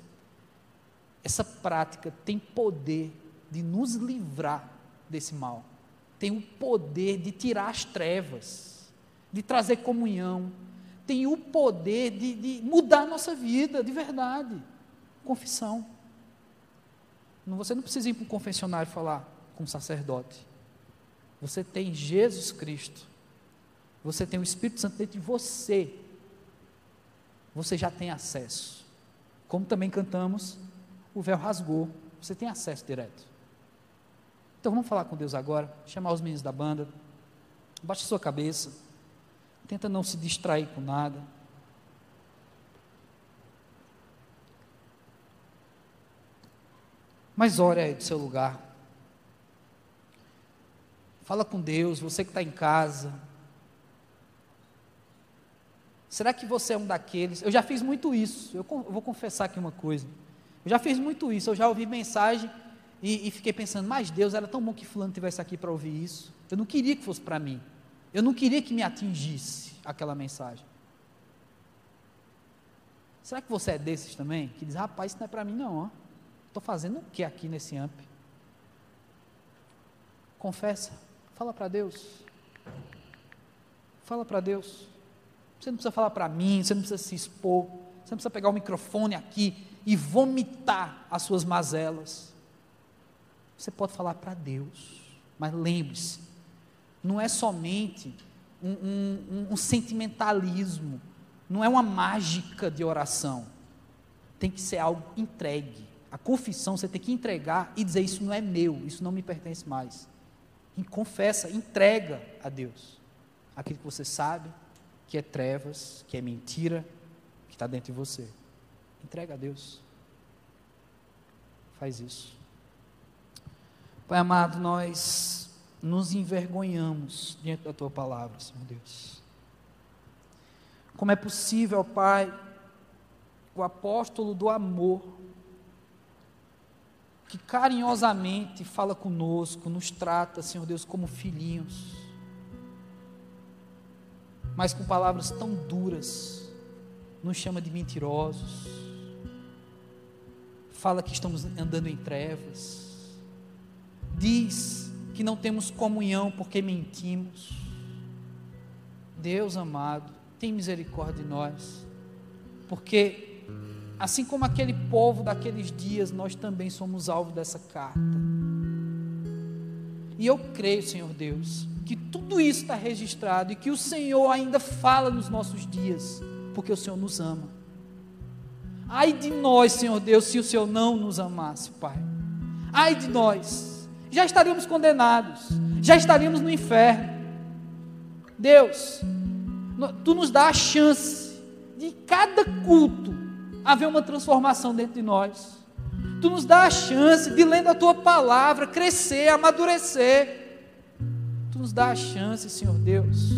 essa 1.22 1.44
prática 1.44 2.14
tem 2.24 2.38
poder 2.38 3.12
de 3.50 3.62
nos 3.62 3.94
livrar 3.94 4.70
desse 5.06 5.34
mal, 5.34 5.62
tem 6.18 6.30
o 6.30 6.40
poder 6.40 7.18
de 7.18 7.30
tirar 7.30 7.68
as 7.68 7.84
trevas, 7.84 8.90
de 9.30 9.42
trazer 9.42 9.76
comunhão, 9.76 10.50
tem 11.12 11.26
o 11.26 11.36
poder 11.36 12.10
de, 12.10 12.34
de 12.34 12.62
mudar 12.62 13.02
a 13.02 13.06
nossa 13.06 13.34
vida, 13.34 13.84
de 13.84 13.92
verdade. 13.92 14.62
Confissão. 15.26 15.86
Você 17.46 17.74
não 17.74 17.82
precisa 17.82 18.08
ir 18.08 18.14
para 18.14 18.24
um 18.24 18.28
confessionário 18.28 18.90
falar 18.90 19.28
com 19.54 19.64
um 19.64 19.66
sacerdote. 19.66 20.46
Você 21.42 21.62
tem 21.62 21.92
Jesus 21.92 22.50
Cristo. 22.50 23.06
Você 24.02 24.24
tem 24.24 24.40
o 24.40 24.42
Espírito 24.42 24.80
Santo 24.80 24.96
dentro 24.96 25.20
de 25.20 25.24
você. 25.24 25.94
Você 27.54 27.76
já 27.76 27.90
tem 27.90 28.10
acesso. 28.10 28.86
Como 29.46 29.66
também 29.66 29.90
cantamos, 29.90 30.56
o 31.14 31.20
véu 31.20 31.36
rasgou. 31.36 31.90
Você 32.22 32.34
tem 32.34 32.48
acesso 32.48 32.86
direto. 32.86 33.22
Então 34.60 34.72
vamos 34.72 34.88
falar 34.88 35.04
com 35.04 35.14
Deus 35.14 35.34
agora, 35.34 35.70
chamar 35.84 36.12
os 36.14 36.22
meninos 36.22 36.40
da 36.40 36.52
banda. 36.52 36.88
Baixe 37.82 38.06
sua 38.06 38.18
cabeça. 38.18 38.72
Tenta 39.72 39.88
não 39.88 40.02
se 40.02 40.18
distrair 40.18 40.66
com 40.74 40.82
nada. 40.82 41.18
Mas 47.34 47.58
ore 47.58 47.80
aí 47.80 47.94
do 47.94 48.02
seu 48.02 48.18
lugar. 48.18 48.60
Fala 51.22 51.42
com 51.42 51.58
Deus, 51.58 52.00
você 52.00 52.22
que 52.22 52.28
está 52.28 52.42
em 52.42 52.50
casa. 52.50 53.14
Será 56.06 56.34
que 56.34 56.44
você 56.44 56.74
é 56.74 56.76
um 56.76 56.86
daqueles? 56.86 57.40
Eu 57.40 57.50
já 57.50 57.62
fiz 57.62 57.80
muito 57.80 58.14
isso. 58.14 58.54
Eu, 58.54 58.64
vou 58.64 59.00
confessar 59.00 59.46
aqui 59.46 59.58
uma 59.58 59.72
coisa. 59.72 60.06
Eu 60.66 60.68
já 60.68 60.78
fiz 60.78 60.98
muito 60.98 61.32
isso. 61.32 61.48
Eu 61.48 61.54
já 61.54 61.66
ouvi 61.66 61.86
mensagem 61.86 62.50
e, 63.02 63.26
e 63.26 63.30
fiquei 63.30 63.54
pensando, 63.54 63.88
mas 63.88 64.10
Deus, 64.10 64.34
era 64.34 64.46
tão 64.46 64.60
bom 64.60 64.74
que 64.74 64.84
fulano 64.84 65.14
tivesse 65.14 65.40
aqui 65.40 65.56
para 65.56 65.70
ouvir 65.70 66.04
isso. 66.04 66.30
Eu 66.50 66.58
não 66.58 66.66
queria 66.66 66.94
que 66.94 67.02
fosse 67.02 67.22
para 67.22 67.38
mim. 67.38 67.58
Eu 68.12 68.22
não 68.22 68.34
queria 68.34 68.60
que 68.60 68.74
me 68.74 68.82
atingisse 68.82 69.74
aquela 69.84 70.14
mensagem. 70.14 70.64
Será 73.22 73.40
que 73.40 73.48
você 73.48 73.72
é 73.72 73.78
desses 73.78 74.14
também? 74.14 74.48
Que 74.48 74.64
diz, 74.64 74.74
rapaz, 74.74 75.12
isso 75.12 75.18
não 75.18 75.24
é 75.24 75.28
para 75.28 75.44
mim 75.44 75.54
não, 75.54 75.90
Estou 76.48 76.62
fazendo 76.62 76.98
o 76.98 77.04
que 77.10 77.24
aqui 77.24 77.48
nesse 77.48 77.76
AMP? 77.76 77.94
Confessa, 80.38 80.92
fala 81.34 81.54
para 81.54 81.66
Deus. 81.66 82.22
Fala 84.04 84.22
para 84.22 84.40
Deus. 84.40 84.86
Você 85.58 85.70
não 85.70 85.76
precisa 85.76 85.92
falar 85.92 86.10
para 86.10 86.28
mim, 86.28 86.62
você 86.62 86.74
não 86.74 86.82
precisa 86.82 87.02
se 87.02 87.14
expor, 87.14 87.66
você 87.66 88.10
não 88.10 88.16
precisa 88.16 88.30
pegar 88.30 88.50
o 88.50 88.52
microfone 88.52 89.14
aqui 89.14 89.66
e 89.86 89.96
vomitar 89.96 91.06
as 91.10 91.22
suas 91.22 91.44
mazelas. 91.44 92.34
Você 93.56 93.70
pode 93.70 93.92
falar 93.92 94.14
para 94.14 94.34
Deus, 94.34 95.00
mas 95.38 95.54
lembre-se, 95.54 96.20
não 97.02 97.20
é 97.20 97.28
somente 97.28 98.14
um, 98.62 98.70
um, 98.70 99.46
um, 99.50 99.56
sentimentalismo, 99.56 101.00
não 101.48 101.64
é 101.64 101.68
uma 101.68 101.82
mágica 101.82 102.70
de 102.70 102.84
oração, 102.84 103.46
tem 104.38 104.50
que 104.50 104.60
ser 104.60 104.78
algo 104.78 105.02
entregue. 105.16 105.86
A 106.10 106.18
confissão 106.18 106.76
você 106.76 106.86
tem 106.86 107.00
que 107.00 107.12
entregar 107.12 107.72
e 107.76 107.82
dizer: 107.84 108.00
Isso 108.00 108.22
não 108.22 108.32
é 108.32 108.40
meu, 108.40 108.86
isso 108.86 109.02
não 109.02 109.10
me 109.10 109.22
pertence 109.22 109.68
mais. 109.68 110.08
E 110.76 110.84
confessa, 110.84 111.50
entrega 111.50 112.22
a 112.42 112.48
Deus 112.48 113.00
aquilo 113.56 113.78
que 113.78 113.84
você 113.84 114.04
sabe 114.04 114.50
que 115.12 115.18
é 115.18 115.22
trevas, 115.22 116.02
que 116.08 116.16
é 116.16 116.22
mentira, 116.22 116.86
que 117.46 117.54
está 117.54 117.66
dentro 117.66 117.92
de 117.92 117.98
você. 117.98 118.26
Entrega 119.04 119.34
a 119.34 119.36
Deus. 119.36 119.78
Faz 121.78 122.00
isso. 122.00 122.34
Pai 124.08 124.18
amado, 124.18 124.58
nós 124.58 125.50
nos 125.82 126.14
envergonhamos 126.14 127.36
diante 127.42 127.64
da 127.64 127.72
tua 127.72 127.90
palavra, 127.90 128.38
Senhor 128.38 128.64
Deus. 128.64 129.20
Como 130.96 131.10
é 131.10 131.16
possível, 131.16 131.82
Pai, 131.82 132.32
o 133.56 133.62
apóstolo 133.64 134.32
do 134.32 134.48
amor, 134.48 135.02
que 137.28 137.36
carinhosamente 137.36 138.62
fala 138.62 138.94
conosco, 138.94 139.68
nos 139.68 139.90
trata, 139.90 140.40
Senhor 140.40 140.64
Deus, 140.64 140.84
como 140.84 141.08
filhinhos, 141.08 141.96
mas 144.54 144.72
com 144.72 144.84
palavras 144.84 145.30
tão 145.30 145.52
duras, 145.52 146.48
nos 147.24 147.36
chama 147.36 147.60
de 147.60 147.70
mentirosos, 147.70 148.68
fala 150.70 151.02
que 151.02 151.12
estamos 151.12 151.44
andando 151.44 151.88
em 151.88 151.96
trevas, 151.96 153.16
diz 154.16 154.81
que 155.12 155.22
não 155.22 155.36
temos 155.36 155.70
comunhão 155.70 156.30
porque 156.30 156.62
mentimos. 156.62 157.52
Deus 159.18 159.56
amado, 159.56 160.12
tem 160.38 160.52
misericórdia 160.52 161.22
de 161.22 161.28
nós, 161.28 161.86
porque 162.68 163.44
assim 163.98 164.24
como 164.24 164.44
aquele 164.44 164.74
povo 164.90 165.22
daqueles 165.22 165.70
dias, 165.70 166.10
nós 166.10 166.34
também 166.34 166.68
somos 166.68 167.08
alvo 167.08 167.30
dessa 167.30 167.58
carta. 167.58 168.00
E 170.18 170.26
eu 170.26 170.38
creio, 170.38 170.82
Senhor 170.82 171.10
Deus, 171.10 171.68
que 171.86 171.94
tudo 171.94 172.40
isso 172.40 172.62
está 172.62 172.74
registrado 172.74 173.52
e 173.52 173.56
que 173.56 173.70
o 173.70 173.76
Senhor 173.76 174.28
ainda 174.30 174.58
fala 174.58 175.10
nos 175.10 175.28
nossos 175.28 175.66
dias, 175.66 176.20
porque 176.54 176.72
o 176.72 176.76
Senhor 176.76 176.96
nos 176.96 177.20
ama. 177.20 177.48
Ai 178.88 179.12
de 179.12 179.30
nós, 179.30 179.72
Senhor 179.72 180.00
Deus, 180.00 180.24
se 180.24 180.38
o 180.38 180.44
Senhor 180.44 180.66
não 180.66 180.96
nos 180.96 181.20
amasse, 181.20 181.70
Pai. 181.70 181.96
Ai 182.72 182.94
de 182.94 183.08
nós 183.08 183.71
já 184.12 184.26
estaríamos 184.26 184.66
condenados, 184.66 185.48
já 185.80 185.96
estaríamos 185.96 186.40
no 186.40 186.50
inferno. 186.50 187.10
Deus, 188.38 189.00
tu 190.04 190.14
nos 190.14 190.30
dá 190.30 190.48
a 190.48 190.52
chance 190.52 191.40
de 191.78 191.92
cada 192.06 192.44
culto 192.44 193.14
haver 193.64 193.88
uma 193.88 194.02
transformação 194.02 194.74
dentro 194.74 194.94
de 194.94 195.02
nós. 195.02 195.56
Tu 196.20 196.28
nos 196.28 196.44
dá 196.44 196.64
a 196.64 196.70
chance 196.70 197.30
de, 197.30 197.42
lendo 197.42 197.68
a 197.68 197.74
tua 197.74 197.94
palavra, 197.94 198.66
crescer, 198.66 199.28
amadurecer. 199.28 200.60
Tu 201.50 201.58
nos 201.58 201.72
dá 201.72 201.86
a 201.86 201.96
chance, 201.96 202.48
Senhor 202.50 202.76
Deus, 202.78 203.30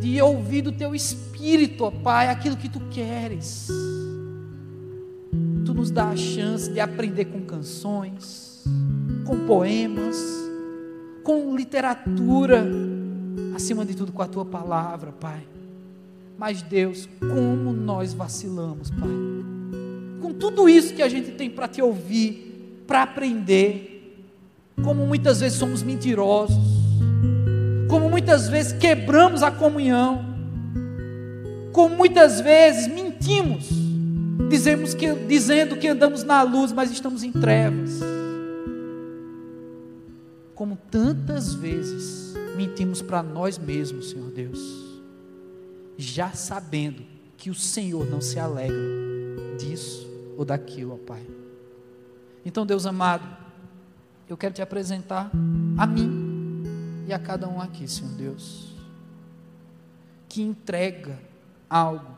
de 0.00 0.20
ouvir 0.20 0.60
do 0.60 0.72
teu 0.72 0.94
espírito, 0.94 1.84
ó 1.84 1.90
Pai, 1.90 2.28
aquilo 2.28 2.56
que 2.56 2.68
tu 2.68 2.80
queres. 2.90 3.68
Tu 5.64 5.72
nos 5.72 5.90
dá 5.90 6.10
a 6.10 6.16
chance 6.16 6.70
de 6.70 6.80
aprender 6.80 7.26
com 7.26 7.40
canções 7.40 8.45
com 9.26 9.46
poemas, 9.46 10.16
com 11.22 11.56
literatura, 11.56 12.64
acima 13.54 13.84
de 13.84 13.94
tudo 13.96 14.12
com 14.12 14.22
a 14.22 14.28
tua 14.28 14.44
palavra, 14.44 15.10
Pai. 15.12 15.42
Mas 16.38 16.62
Deus, 16.62 17.08
como 17.18 17.72
nós 17.72 18.14
vacilamos, 18.14 18.90
Pai. 18.90 19.08
Com 20.20 20.32
tudo 20.32 20.68
isso 20.68 20.94
que 20.94 21.02
a 21.02 21.08
gente 21.08 21.32
tem 21.32 21.50
para 21.50 21.66
te 21.66 21.82
ouvir, 21.82 22.84
para 22.86 23.02
aprender, 23.02 24.24
como 24.84 25.04
muitas 25.06 25.40
vezes 25.40 25.58
somos 25.58 25.82
mentirosos, 25.82 26.56
como 27.88 28.08
muitas 28.08 28.48
vezes 28.48 28.72
quebramos 28.72 29.42
a 29.42 29.50
comunhão, 29.50 30.24
como 31.72 31.96
muitas 31.96 32.40
vezes 32.40 32.86
mentimos, 32.86 33.68
dizemos 34.48 34.94
que, 34.94 35.12
dizendo 35.12 35.76
que 35.76 35.88
andamos 35.88 36.22
na 36.22 36.42
luz, 36.42 36.72
mas 36.72 36.90
estamos 36.90 37.22
em 37.22 37.32
trevas 37.32 38.00
como 40.56 40.74
tantas 40.90 41.52
vezes 41.52 42.34
mentimos 42.56 43.02
para 43.02 43.22
nós 43.22 43.58
mesmos, 43.58 44.10
Senhor 44.10 44.30
Deus, 44.30 44.58
já 45.98 46.32
sabendo 46.32 47.02
que 47.36 47.50
o 47.50 47.54
Senhor 47.54 48.06
não 48.06 48.22
se 48.22 48.38
alegra 48.38 48.74
disso 49.58 50.08
ou 50.36 50.46
daquilo, 50.46 50.94
ó 50.94 50.96
Pai. 50.96 51.24
Então, 52.44 52.64
Deus 52.64 52.86
amado, 52.86 53.28
eu 54.26 54.36
quero 54.36 54.54
te 54.54 54.62
apresentar 54.62 55.30
a 55.76 55.86
mim 55.86 56.64
e 57.06 57.12
a 57.12 57.18
cada 57.18 57.46
um 57.46 57.60
aqui, 57.60 57.86
Senhor 57.86 58.12
Deus, 58.12 58.74
que 60.26 60.40
entrega 60.40 61.18
algo 61.68 62.16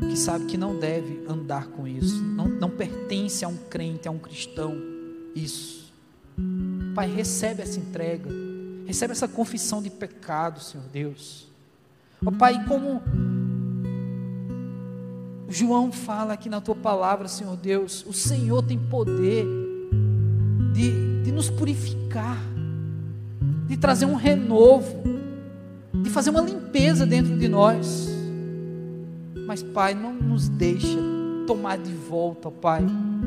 que 0.00 0.16
sabe 0.16 0.46
que 0.46 0.58
não 0.58 0.76
deve 0.76 1.24
andar 1.28 1.68
com 1.68 1.86
isso, 1.86 2.20
não, 2.20 2.48
não 2.48 2.70
pertence 2.70 3.44
a 3.44 3.48
um 3.48 3.56
crente, 3.56 4.08
a 4.08 4.10
um 4.10 4.18
cristão, 4.18 4.76
isso 5.36 5.84
Pai, 6.94 7.10
recebe 7.10 7.62
essa 7.62 7.78
entrega, 7.78 8.30
recebe 8.86 9.12
essa 9.12 9.26
confissão 9.26 9.82
de 9.82 9.90
pecado, 9.90 10.60
Senhor 10.60 10.86
Deus. 10.92 11.48
Ó 12.24 12.30
Pai, 12.30 12.64
como 12.66 13.02
João 15.48 15.90
fala 15.90 16.34
aqui 16.34 16.48
na 16.48 16.60
tua 16.60 16.74
palavra, 16.74 17.28
Senhor 17.28 17.56
Deus, 17.56 18.04
o 18.06 18.12
Senhor 18.12 18.62
tem 18.62 18.78
poder 18.78 19.44
de, 20.72 21.22
de 21.22 21.32
nos 21.32 21.50
purificar, 21.50 22.38
de 23.66 23.76
trazer 23.76 24.06
um 24.06 24.14
renovo, 24.14 25.02
de 26.02 26.10
fazer 26.10 26.30
uma 26.30 26.40
limpeza 26.40 27.04
dentro 27.04 27.36
de 27.36 27.48
nós. 27.48 28.08
Mas, 29.46 29.62
Pai, 29.62 29.94
não 29.94 30.12
nos 30.12 30.48
deixa 30.48 30.98
tomar 31.46 31.76
de 31.76 31.92
volta, 31.92 32.50
Pai. 32.50 32.82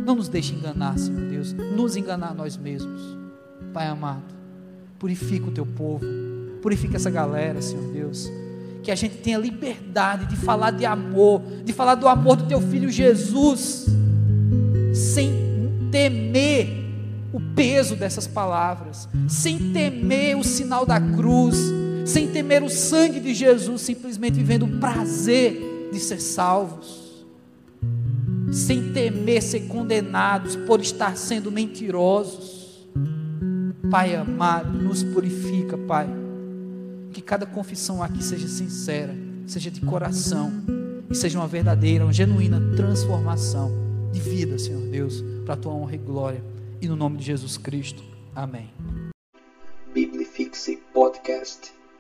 Não 0.06 0.16
nos 0.16 0.28
deixe 0.28 0.54
enganar, 0.54 0.98
Senhor 0.98 1.22
Deus, 1.30 1.54
nos 1.54 1.96
enganar 1.96 2.34
nós 2.34 2.58
mesmos. 2.58 3.27
Pai 3.74 3.88
amado, 3.88 4.24
purifica 4.98 5.48
o 5.48 5.52
teu 5.52 5.66
povo, 5.66 6.06
purifica 6.62 6.96
essa 6.96 7.10
galera, 7.10 7.62
Senhor 7.62 7.92
Deus. 7.92 8.30
Que 8.84 8.92
a 8.92 8.96
gente 8.96 9.18
tenha 9.18 9.38
liberdade 9.38 10.26
de 10.26 10.36
falar 10.36 10.72
de 10.72 10.86
amor, 10.86 11.42
de 11.64 11.74
falar 11.74 11.96
do 11.96 12.08
amor 12.08 12.38
do 12.38 12.48
teu 12.48 12.62
filho 12.62 12.90
Jesus, 12.90 13.86
sem 14.94 15.32
temer 15.92 16.86
o 17.34 17.40
peso 17.40 17.96
dessas 17.96 18.26
palavras, 18.26 19.08
sem 19.28 19.72
temer 19.74 20.38
o 20.38 20.44
sinal 20.44 20.86
da 20.86 21.00
cruz, 21.00 21.58
sem 22.06 22.30
temer 22.30 22.64
o 22.64 22.70
sangue 22.70 23.20
de 23.20 23.34
Jesus, 23.34 23.82
simplesmente 23.82 24.36
vivendo 24.36 24.64
o 24.64 24.80
prazer 24.80 25.90
de 25.92 26.00
ser 26.00 26.22
salvos, 26.22 27.26
sem 28.52 28.94
temer 28.94 29.42
ser 29.44 29.68
condenados 29.68 30.56
por 30.56 30.80
estar 30.80 31.18
sendo 31.18 31.52
mentirosos 31.52 32.57
Pai 33.90 34.16
amado, 34.16 34.70
nos 34.70 35.02
purifica, 35.02 35.78
Pai. 35.78 36.08
Que 37.14 37.22
cada 37.22 37.46
confissão 37.46 38.04
aqui 38.04 38.22
seja 38.22 38.48
sincera, 38.48 39.16
seja 39.46 39.72
de 39.72 39.80
coração 39.80 40.52
e 41.10 41.16
seja 41.16 41.40
uma 41.40 41.48
verdadeira, 41.48 42.04
uma 42.04 42.12
genuína 42.12 42.60
transformação 42.76 43.72
de 44.12 44.20
vida, 44.20 44.60
Senhor 44.60 44.86
Deus, 44.90 45.24
para 45.46 45.54
a 45.54 45.58
tua 45.58 45.74
honra 45.74 45.96
e 45.96 45.98
glória. 45.98 46.44
E 46.82 46.88
no 46.88 46.98
nome 46.98 47.18
de 47.18 47.24
Jesus 47.24 47.58
Cristo. 47.58 48.04
Amém. 48.36 48.70
Biblifixe 49.94 50.78
Podcast. 50.94 51.77